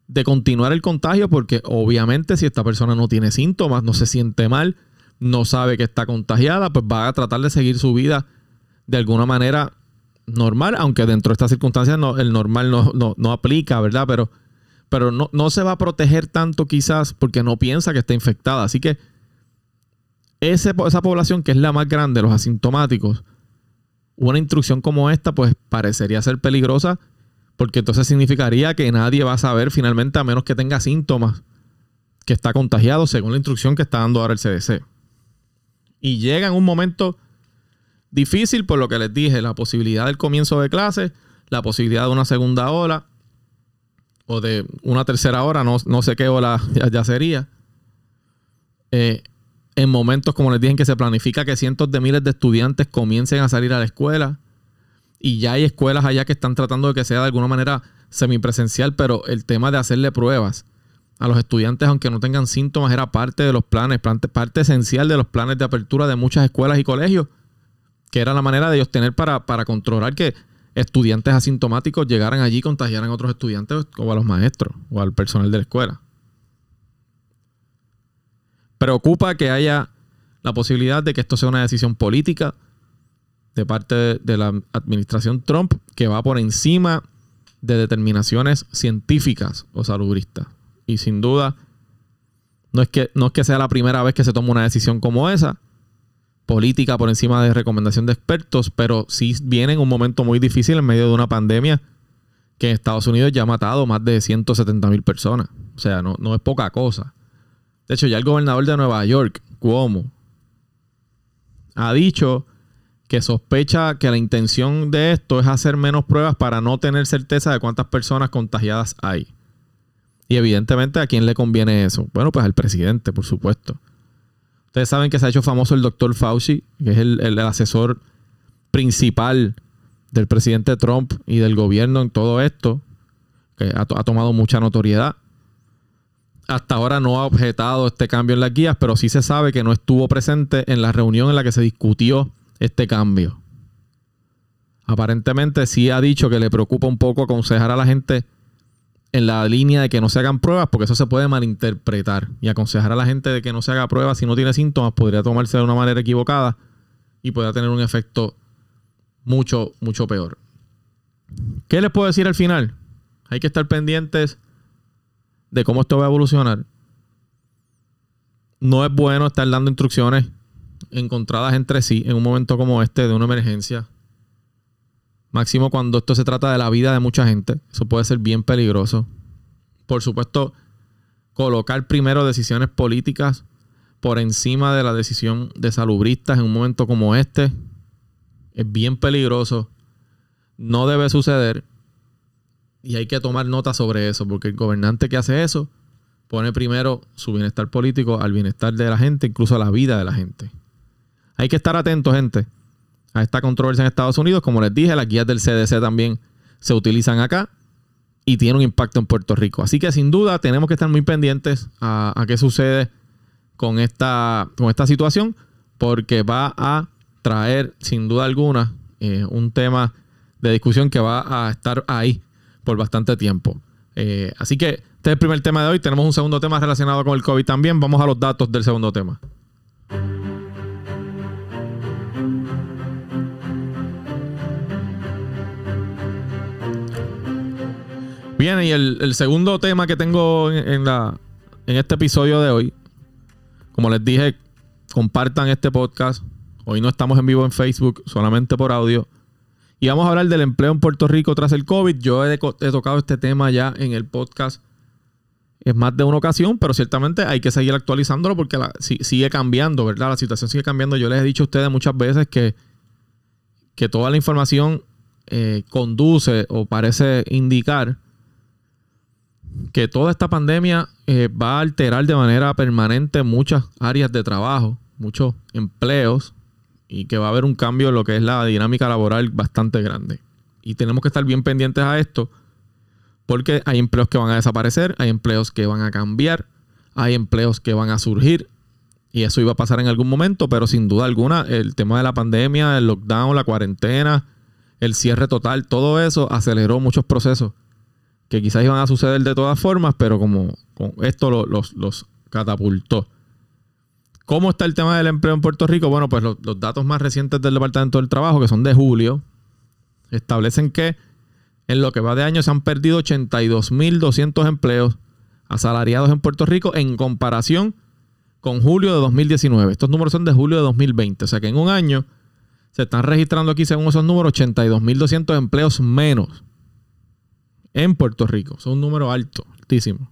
de 0.08 0.24
continuar 0.24 0.72
el 0.72 0.82
contagio 0.82 1.30
porque 1.30 1.62
obviamente 1.66 2.38
si 2.38 2.46
esta 2.46 2.64
persona 2.64 2.96
no 2.96 3.08
tiene 3.08 3.32
síntomas, 3.32 3.84
no 3.84 3.94
se 3.94 4.06
siente 4.06 4.48
mal, 4.50 4.78
no 5.20 5.46
sabe 5.46 5.78
que 5.78 5.84
está 5.84 6.06
contagiada, 6.06 6.70
pues 6.72 6.86
va 6.92 7.08
a 7.08 7.14
tratar 7.14 7.42
de 7.42 7.50
seguir 7.50 7.80
su 7.80 7.94
vida 7.94 8.28
de 8.88 8.98
alguna 8.98 9.26
manera 9.26 9.74
normal, 10.28 10.76
aunque 10.78 11.06
dentro 11.06 11.32
de 11.32 11.34
estas 11.34 11.50
circunstancias 11.50 11.98
no, 11.98 12.18
el 12.18 12.32
normal 12.32 12.72
no, 12.72 12.92
no 13.18 13.32
aplica, 13.32 13.80
¿verdad? 13.82 14.06
Pero 14.08 14.30
pero 14.90 15.12
no, 15.12 15.50
se 15.50 15.64
va 15.64 15.72
a 15.72 15.78
proteger 15.78 16.28
tanto 16.28 16.68
quizás 16.68 17.14
porque 17.14 17.44
no 17.44 17.58
piensa 17.58 17.94
que 17.94 18.00
está 18.00 18.14
infectada. 18.14 18.64
Así 18.64 18.80
que 18.80 18.98
esa 20.40 20.74
población 20.74 21.44
que 21.44 21.52
es 21.52 21.58
la 21.58 21.72
más 21.72 21.88
grande, 21.88 22.22
los 22.22 22.32
asintomáticos, 22.32 23.24
una 24.16 24.38
instrucción 24.38 24.82
como 24.82 25.10
esta 25.10 25.34
pues 25.34 25.56
parecería 25.70 26.22
ser 26.22 26.40
peligrosa 26.40 27.00
porque 27.58 27.80
entonces 27.80 28.08
significaría 28.08 28.74
que 28.74 28.92
nadie 28.92 29.24
va 29.24 29.34
a 29.34 29.38
saber 29.38 29.72
finalmente 29.72 30.20
a 30.20 30.24
menos 30.24 30.44
que 30.44 30.56
tenga 30.56 30.80
síntomas 30.80 31.44
que 32.26 32.34
está 32.34 32.54
contagiado 32.54 33.08
según 33.08 33.32
la 33.32 33.38
instrucción 33.38 33.76
que 33.76 33.84
está 33.84 34.00
dando 34.00 34.22
ahora 34.22 34.34
el 34.34 34.40
CDC. 34.40 34.84
Y 36.02 36.20
llega 36.20 36.48
en 36.48 36.54
un 36.54 36.64
momento 36.64 37.18
difícil 38.12 38.66
por 38.66 38.80
lo 38.80 38.88
que 38.88 39.00
les 39.00 39.14
dije, 39.14 39.42
la 39.42 39.56
posibilidad 39.56 40.06
del 40.06 40.18
comienzo 40.18 40.60
de 40.62 40.70
clase, 40.70 41.12
la 41.50 41.62
posibilidad 41.62 42.04
de 42.06 42.12
una 42.12 42.26
segunda 42.26 42.72
ola 42.72 43.08
o 44.28 44.42
de 44.42 44.66
una 44.82 45.06
tercera 45.06 45.44
hora, 45.44 45.64
no, 45.64 46.02
sé 46.02 46.16
qué 46.16 46.28
hora 46.28 46.60
ya, 46.92 47.04
sería. 47.04 47.50
Eh, 48.92 49.24
en 49.76 49.90
momentos, 49.90 50.34
como 50.34 50.52
les 50.52 50.62
dije, 50.62 50.76
que 50.76 50.86
se 50.86 50.96
planifica 50.96 51.46
que 51.46 51.56
cientos 51.56 51.92
de 51.92 52.00
miles 52.00 52.24
de 52.24 52.32
estudiantes 52.32 52.88
comiencen 52.88 53.42
a 53.42 53.50
salir 53.50 53.74
a 53.74 53.80
la 53.80 53.86
escuela. 53.86 54.40
Y 55.20 55.40
ya 55.40 55.54
hay 55.54 55.64
escuelas 55.64 56.06
allá 56.06 56.26
que 56.26 56.34
están 56.34 56.56
tratando 56.56 56.88
de 56.88 56.94
que 56.94 57.04
sea 57.04 57.20
de 57.20 57.26
alguna 57.26 57.48
manera 57.48 57.84
semipresencial, 58.10 58.96
pero 58.96 59.26
el 59.26 59.46
tema 59.46 59.72
de 59.72 59.78
hacerle 59.78 60.12
pruebas 60.12 60.66
a 61.20 61.28
los 61.28 61.38
estudiantes, 61.38 61.88
aunque 61.88 62.10
no 62.10 62.20
tengan 62.20 62.48
síntomas, 62.48 62.92
era 62.92 63.12
parte 63.12 63.44
de 63.44 63.54
los 63.54 63.64
planes, 63.64 64.00
parte, 64.00 64.62
esencial 64.62 65.08
de 65.08 65.18
los 65.18 65.28
planes 65.28 65.58
de 65.58 65.66
apertura 65.66 66.08
de 66.08 66.16
muchas 66.16 66.46
escuelas 66.46 66.78
y 66.78 66.84
colegios, 66.84 67.28
que 68.12 68.20
era 68.20 68.34
la 68.34 68.42
manera 68.42 68.70
de 68.70 68.78
ellos 68.78 68.90
tener 68.90 69.14
para, 69.14 69.46
para 69.46 69.66
controlar 69.66 70.16
que 70.16 70.34
estudiantes 70.76 71.34
asintomáticos 71.34 72.06
llegaran 72.06 72.42
allí 72.42 72.58
y 72.58 72.62
contagiaran 72.62 73.10
a 73.10 73.14
otros 73.14 73.32
estudiantes 73.32 73.88
o 73.98 74.12
a 74.12 74.16
los 74.16 74.26
maestros 74.26 74.76
o 74.92 75.02
al 75.02 75.14
personal 75.14 75.50
de 75.50 75.58
la 75.58 75.62
escuela. 75.62 76.02
Preocupa 78.78 79.36
que 79.36 79.50
haya 79.50 79.90
la 80.44 80.54
posibilidad 80.54 81.02
de 81.02 81.14
que 81.14 81.22
esto 81.22 81.38
sea 81.38 81.50
una 81.50 81.62
decisión 81.62 81.96
política 81.96 82.54
de 83.56 83.66
parte 83.66 83.96
de 83.96 84.38
la 84.38 84.54
administración 84.74 85.42
Trump 85.42 85.74
que 85.96 86.08
va 86.08 86.22
por 86.22 86.38
encima 86.38 87.04
de 87.62 87.78
determinaciones 87.78 88.66
científicas 88.72 89.66
o 89.74 89.84
salubristas. 89.84 90.48
Y 90.86 90.98
sin 90.98 91.22
duda, 91.22 91.56
no 92.74 92.82
es 92.82 92.90
que, 92.90 93.10
no 93.16 93.28
es 93.28 93.32
que 93.32 93.46
sea 93.46 93.58
la 93.58 93.70
primera 93.70 94.04
vez 94.04 94.14
que 94.14 94.26
se 94.26 94.34
toma 94.34 94.52
una 94.52 94.64
decisión 94.64 95.00
como 95.00 95.30
esa, 95.30 95.58
política 96.46 96.98
por 96.98 97.10
encima 97.10 97.44
de 97.44 97.54
recomendación 97.54 98.06
de 98.06 98.14
expertos, 98.14 98.70
pero 98.70 99.06
sí 99.10 99.36
viene 99.44 99.74
en 99.74 99.80
un 99.80 99.90
momento 99.90 100.24
muy 100.24 100.40
difícil 100.40 100.78
en 100.78 100.86
medio 100.86 101.08
de 101.08 101.14
una 101.14 101.28
pandemia 101.28 101.82
que 102.58 102.70
en 102.70 102.76
Estados 102.76 103.08
Unidos 103.08 103.32
ya 103.32 103.42
ha 103.42 103.46
matado 103.46 103.86
más 103.86 104.04
de 104.04 104.22
170 104.22 104.90
mil 104.90 105.04
personas. 105.04 105.50
O 105.76 105.80
sea, 105.80 106.02
no, 106.02 106.16
no 106.20 106.36
es 106.36 106.42
poca 106.42 106.70
cosa. 106.70 107.14
De 107.88 107.96
hecho, 107.96 108.08
ya 108.08 108.18
el 108.18 108.24
gobernador 108.24 108.66
de 108.66 108.78
Nueva 108.78 109.06
York, 109.06 109.42
Cuomo, 109.60 110.12
ha 111.76 111.94
dicho 111.94 112.46
que 113.08 113.22
sospecha 113.22 114.00
que 114.00 114.10
la 114.10 114.18
intención 114.18 114.90
de 114.90 115.12
esto 115.12 115.40
es 115.40 115.48
hacer 115.48 115.78
menos 115.78 116.06
pruebas 116.06 116.36
para 116.36 116.62
no 116.62 116.80
tener 116.80 117.06
certeza 117.06 117.52
de 117.52 117.60
cuántas 117.60 117.88
personas 117.88 118.30
contagiadas 118.30 118.96
hay. 119.02 119.28
Y 120.28 120.38
evidentemente, 120.38 121.00
¿a 121.00 121.08
quién 121.08 121.26
le 121.26 121.36
conviene 121.36 121.86
eso? 121.86 122.08
Bueno, 122.14 122.32
pues 122.32 122.46
al 122.46 122.54
presidente, 122.54 123.14
por 123.14 123.26
supuesto 123.26 123.80
Ustedes 124.76 124.90
saben 124.90 125.10
que 125.10 125.20
se 125.20 125.26
ha 125.26 125.30
hecho 125.30 125.42
famoso 125.42 125.74
el 125.74 125.82
doctor 125.82 126.14
Fauci, 126.16 126.66
que 126.84 126.92
es 126.92 126.98
el, 126.98 127.40
asesor 127.40 128.02
principal 128.72 129.56
del 130.12 130.28
presidente 130.28 130.76
Trump 130.76 131.14
y 131.26 131.38
del 131.38 131.56
gobierno 131.56 132.02
en 132.02 132.10
todo 132.10 132.42
esto, 132.42 132.82
que 133.58 133.72
ha, 133.74 133.84
ha, 133.84 134.04
tomado 134.04 134.34
mucha 134.34 134.60
notoriedad. 134.60 135.16
Hasta 136.50 136.76
ahora 136.76 137.00
no 137.00 137.22
ha 137.22 137.26
objetado 137.26 137.88
este 137.88 138.10
cambio 138.10 138.34
en 138.34 138.42
las 138.42 138.54
guías, 138.54 138.76
pero 138.78 138.98
sí 138.98 139.08
se 139.08 139.22
sabe 139.22 139.54
que 139.54 139.64
no 139.64 139.72
estuvo 139.72 140.10
presente 140.10 140.70
en 140.70 140.82
la 140.82 140.92
reunión 140.92 141.30
en 141.30 141.36
la 141.36 141.46
que 141.46 141.54
se 141.54 141.62
discutió 141.62 142.32
este 142.60 142.86
cambio. 142.86 143.40
Aparentemente 144.84 145.68
sí 145.68 145.90
ha 145.90 146.02
dicho 146.02 146.30
que 146.30 146.42
le 146.42 146.50
preocupa 146.50 146.86
un 146.88 146.98
poco 146.98 147.24
aconsejar 147.24 147.72
a 147.72 147.78
la 147.78 147.86
gente 147.86 148.26
en 149.16 149.28
la 149.28 149.48
línea 149.48 149.82
de 149.82 149.88
que 149.88 150.02
no 150.02 150.10
se 150.10 150.20
hagan 150.20 150.40
pruebas, 150.40 150.68
porque 150.70 150.84
eso 150.84 150.96
se 150.96 151.08
puede 151.08 151.30
malinterpretar. 151.30 152.28
Y 152.42 152.50
aconsejar 152.50 152.92
a 152.92 152.98
la 152.98 153.06
gente 153.06 153.30
de 153.30 153.42
que 153.42 153.54
no 153.54 153.62
se 153.62 153.72
haga 153.72 153.88
pruebas 153.88 154.18
si 154.18 154.26
no 154.26 154.36
tiene 154.36 154.52
síntomas 154.52 154.92
podría 154.92 155.24
tomarse 155.24 155.58
de 155.58 155.64
una 155.64 155.74
manera 155.74 156.02
equivocada 156.02 156.58
y 157.22 157.32
podría 157.32 157.54
tener 157.54 157.70
un 157.70 157.80
efecto 157.80 158.36
mucho, 159.24 159.72
mucho 159.80 160.06
peor. 160.06 160.38
¿Qué 161.70 161.80
les 161.80 161.92
puedo 161.92 162.08
decir 162.08 162.28
al 162.28 162.36
final? 162.36 162.76
Hay 163.30 163.40
que 163.40 163.48
estar 163.48 163.66
pendientes 163.70 164.38
de 165.50 165.64
cómo 165.64 165.82
esto 165.82 165.98
va 165.98 166.06
a 166.06 166.08
evolucionar. 166.10 166.66
No 168.60 168.86
es 168.86 168.92
bueno 168.92 169.28
estar 169.28 169.50
dando 169.50 169.72
instrucciones 169.72 170.26
encontradas 170.92 171.54
entre 171.54 171.82
sí 171.82 172.04
en 172.06 172.18
un 172.18 172.24
momento 172.24 172.58
como 172.58 172.84
este 172.84 173.08
de 173.08 173.14
una 173.14 173.26
emergencia. 173.26 173.88
Máximo 175.36 175.70
cuando 175.70 175.98
esto 175.98 176.16
se 176.16 176.24
trata 176.24 176.50
de 176.54 176.58
la 176.58 176.70
vida 176.70 176.94
de 176.94 177.02
mucha 177.02 177.28
gente. 177.28 177.60
Eso 177.70 177.86
puede 177.86 178.06
ser 178.06 178.20
bien 178.20 178.42
peligroso. 178.42 179.06
Por 179.86 180.02
supuesto, 180.02 180.54
colocar 181.34 181.88
primero 181.88 182.26
decisiones 182.26 182.70
políticas 182.70 183.44
por 184.00 184.18
encima 184.18 184.74
de 184.74 184.84
la 184.84 184.94
decisión 184.94 185.52
de 185.58 185.74
salubristas 185.74 186.38
en 186.40 186.46
un 186.46 186.54
momento 186.54 186.88
como 186.88 187.18
este 187.18 187.52
es 188.54 188.72
bien 188.72 188.96
peligroso. 188.96 189.70
No 190.56 190.88
debe 190.88 191.10
suceder. 191.10 191.66
Y 192.82 192.96
hay 192.96 193.06
que 193.06 193.20
tomar 193.20 193.46
nota 193.46 193.74
sobre 193.74 194.08
eso, 194.08 194.26
porque 194.26 194.48
el 194.48 194.56
gobernante 194.56 195.10
que 195.10 195.18
hace 195.18 195.44
eso 195.44 195.68
pone 196.30 196.54
primero 196.54 197.02
su 197.16 197.34
bienestar 197.34 197.70
político 197.70 198.22
al 198.22 198.32
bienestar 198.32 198.74
de 198.74 198.90
la 198.90 198.98
gente, 198.98 199.28
incluso 199.28 199.54
a 199.58 199.60
la 199.60 199.70
vida 199.70 199.98
de 199.98 200.06
la 200.06 200.14
gente. 200.14 200.50
Hay 201.36 201.50
que 201.50 201.58
estar 201.58 201.76
atentos, 201.76 202.16
gente 202.16 202.48
a 203.16 203.24
esta 203.24 203.42
controversia 203.42 203.82
en 203.82 203.88
Estados 203.88 204.18
Unidos. 204.20 204.42
Como 204.42 204.62
les 204.62 204.74
dije, 204.74 204.96
las 204.96 205.08
guías 205.08 205.26
del 205.26 205.40
CDC 205.40 205.80
también 205.80 206.20
se 206.60 206.74
utilizan 206.74 207.20
acá 207.20 207.50
y 208.26 208.38
tiene 208.38 208.58
un 208.58 208.62
impacto 208.62 209.00
en 209.00 209.06
Puerto 209.06 209.36
Rico. 209.36 209.64
Así 209.64 209.80
que 209.80 209.92
sin 209.92 210.12
duda 210.12 210.38
tenemos 210.40 210.68
que 210.68 210.74
estar 210.74 210.90
muy 210.90 211.02
pendientes 211.02 211.70
a, 211.80 212.24
qué 212.28 212.38
sucede 212.38 212.90
con 213.56 213.80
esta, 213.80 214.50
con 214.58 214.70
esta 214.70 214.86
situación 214.86 215.36
porque 215.78 216.24
va 216.24 216.54
a 216.58 216.90
traer 217.22 217.74
sin 217.80 218.10
duda 218.10 218.26
alguna 218.26 218.74
eh, 219.00 219.26
un 219.30 219.52
tema 219.52 219.94
de 220.42 220.52
discusión 220.52 220.90
que 220.90 221.00
va 221.00 221.48
a 221.48 221.50
estar 221.50 221.86
ahí 221.88 222.22
por 222.66 222.78
bastante 222.78 223.16
tiempo. 223.16 223.62
Eh, 223.96 224.34
así 224.38 224.58
que 224.58 224.70
este 224.70 225.12
es 225.12 225.14
el 225.14 225.20
primer 225.20 225.40
tema 225.40 225.64
de 225.64 225.70
hoy. 225.70 225.80
Tenemos 225.80 226.06
un 226.06 226.14
segundo 226.14 226.42
tema 226.42 226.60
relacionado 226.60 227.06
con 227.06 227.16
el 227.16 227.24
COVID 227.24 227.46
también. 227.46 227.80
Vamos 227.80 228.02
a 228.02 228.06
los 228.08 228.20
datos 228.20 228.52
del 228.52 228.64
segundo 228.66 228.92
tema. 228.92 229.22
Bien, 238.46 238.62
y 238.62 238.70
el, 238.70 239.16
segundo 239.16 239.58
tema 239.58 239.88
que 239.88 239.96
tengo 239.96 240.52
en, 240.52 240.86
la, 240.86 241.20
en 241.66 241.78
este 241.78 241.96
episodio 241.96 242.42
de 242.42 242.52
hoy, 242.52 242.74
como 243.72 243.90
les 243.90 244.06
dije, 244.06 244.36
compartan 244.94 245.48
este 245.48 245.72
podcast. 245.72 246.24
Hoy 246.64 246.80
no 246.80 246.90
estamos 246.90 247.18
en 247.18 247.26
vivo 247.26 247.44
en 247.44 247.52
Facebook, 247.52 248.04
solamente 248.06 248.56
por 248.56 248.72
audio. 248.72 249.08
Y 249.80 249.88
vamos 249.88 250.06
a 250.06 250.10
hablar 250.10 250.28
del 250.28 250.42
empleo 250.42 250.72
en 250.72 250.80
Puerto 250.80 251.08
Rico 251.08 251.34
tras 251.34 251.54
el 251.54 251.66
COVID. 251.66 251.98
Yo 251.98 252.24
he, 252.24 252.38
tocado 252.38 253.00
este 253.00 253.18
tema 253.18 253.50
ya 253.50 253.74
en 253.78 253.94
el 253.94 254.06
podcast 254.06 254.62
en 255.62 255.76
más 255.76 255.98
de 255.98 256.04
una 256.04 256.18
ocasión, 256.18 256.60
pero 256.60 256.76
ciertamente 256.76 257.24
hay 257.24 257.40
que 257.40 257.50
seguir 257.50 257.74
actualizándolo 257.74 258.36
porque 258.36 258.60
sigue 258.78 259.32
cambiando, 259.32 259.86
¿verdad? 259.86 260.10
La 260.10 260.18
situación 260.18 260.52
sigue 260.52 260.64
cambiando. 260.64 260.98
Yo 260.98 261.10
les 261.10 261.20
he 261.20 261.24
dicho 261.24 261.42
a 261.42 261.46
ustedes 261.46 261.72
muchas 261.72 261.98
veces 261.98 262.28
que, 262.28 262.54
que 263.74 263.90
toda 263.90 264.12
la 264.12 264.18
información 264.18 264.84
eh, 265.26 265.64
conduce 265.72 266.46
o 266.50 266.68
parece 266.68 267.24
indicar 267.28 268.05
que 269.72 269.88
toda 269.88 270.12
esta 270.12 270.28
pandemia 270.28 270.90
eh, 271.08 271.30
va 271.30 271.58
a 271.58 271.62
alterar 271.62 272.06
de 272.06 272.16
manera 272.16 272.54
permanente 272.54 273.24
muchas 273.24 273.64
áreas 273.80 274.12
de 274.12 274.24
trabajo, 274.24 274.78
muchos 274.98 275.34
empleos, 275.54 276.34
y 276.88 277.06
que 277.06 277.18
va 277.18 277.28
a 277.28 277.30
haber 277.30 277.46
un 277.46 277.56
cambio 277.56 277.90
en 277.90 277.96
lo 277.96 278.04
que 278.04 278.16
es 278.16 278.22
la 278.22 278.46
dinámica 278.46 278.88
laboral 278.88 279.30
bastante 279.30 279.82
grande. 279.82 280.20
Y 280.62 280.76
tenemos 280.76 281.02
que 281.02 281.10
estar 281.10 281.24
bien 281.24 281.44
pendientes 281.44 281.84
a 281.84 282.00
esto, 282.00 282.30
porque 283.26 283.62
hay 283.66 283.80
empleos 283.80 284.08
que 284.08 284.18
van 284.18 284.30
a 284.30 284.36
desaparecer, 284.36 284.96
hay 284.98 285.10
empleos 285.10 285.52
que 285.52 285.66
van 285.66 285.82
a 285.82 285.92
cambiar, 285.92 286.46
hay 286.94 287.14
empleos 287.14 287.60
que 287.60 287.74
van 287.74 287.90
a 287.90 288.00
surgir, 288.00 288.50
y 289.12 289.24
eso 289.24 289.42
iba 289.42 289.54
a 289.54 289.56
pasar 289.56 289.80
en 289.80 289.88
algún 289.88 290.10
momento, 290.10 290.50
pero 290.50 290.68
sin 290.68 290.88
duda 290.88 291.06
alguna 291.06 291.42
el 291.48 291.76
tema 291.76 291.98
de 291.98 292.04
la 292.04 292.14
pandemia, 292.14 292.78
el 292.78 292.88
lockdown, 292.88 293.36
la 293.36 293.46
cuarentena, 293.46 294.26
el 294.82 294.94
cierre 294.94 295.28
total, 295.28 295.68
todo 295.68 296.02
eso 296.02 296.32
aceleró 296.32 296.80
muchos 296.82 297.06
procesos 297.06 297.54
que 298.30 298.42
quizás 298.42 298.64
iban 298.64 298.80
a 298.80 298.88
suceder 298.88 299.22
de 299.22 299.36
todas 299.36 299.60
formas, 299.60 299.96
pero 299.98 300.20
como, 300.20 300.58
esto 301.02 301.46
los, 301.46 302.06
catapultó. 302.30 303.08
¿Cómo 304.26 304.50
está 304.50 304.66
el 304.66 304.74
tema 304.74 304.98
del 304.98 305.08
empleo 305.08 305.36
en 305.36 305.42
Puerto 305.42 305.68
Rico? 305.68 305.90
Bueno, 305.90 306.10
pues 306.10 306.24
los, 306.24 306.60
datos 306.60 306.84
más 306.84 307.02
recientes 307.02 307.40
del 307.42 307.54
Departamento 307.54 308.00
del 308.00 308.10
Trabajo, 308.10 308.40
que 308.40 308.48
son 308.48 308.64
de 308.64 308.74
julio, 308.74 309.22
establecen 310.10 310.72
que 310.72 310.96
en 311.68 311.82
lo 311.82 311.92
que 311.92 312.00
va 312.00 312.16
de 312.16 312.24
año 312.24 312.42
se 312.42 312.52
han 312.52 312.62
perdido 312.62 313.00
82.200 313.00 314.48
empleos 314.48 314.98
asalariados 315.48 316.10
en 316.10 316.20
Puerto 316.20 316.46
Rico 316.46 316.76
en 316.76 316.98
comparación 316.98 317.76
con 318.42 318.62
julio 318.62 318.94
de 318.94 319.00
2019. 319.00 319.72
Estos 319.72 319.90
números 319.90 320.12
son 320.12 320.26
de 320.26 320.34
julio 320.34 320.58
de 320.58 320.64
2020. 320.64 321.26
O 321.26 321.28
sea 321.28 321.40
que 321.40 321.48
en 321.48 321.58
un 321.58 321.70
año 321.70 322.06
se 322.72 322.84
están 322.84 323.04
registrando 323.04 323.52
aquí, 323.52 323.66
según 323.66 323.88
esos 323.88 324.04
números, 324.04 324.34
82.200 324.34 325.38
empleos 325.38 325.80
menos 325.80 326.44
en 327.76 327.94
Puerto 327.96 328.26
Rico. 328.26 328.56
Es 328.58 328.66
un 328.66 328.82
número 328.82 329.12
alto, 329.12 329.46
altísimo. 329.60 330.10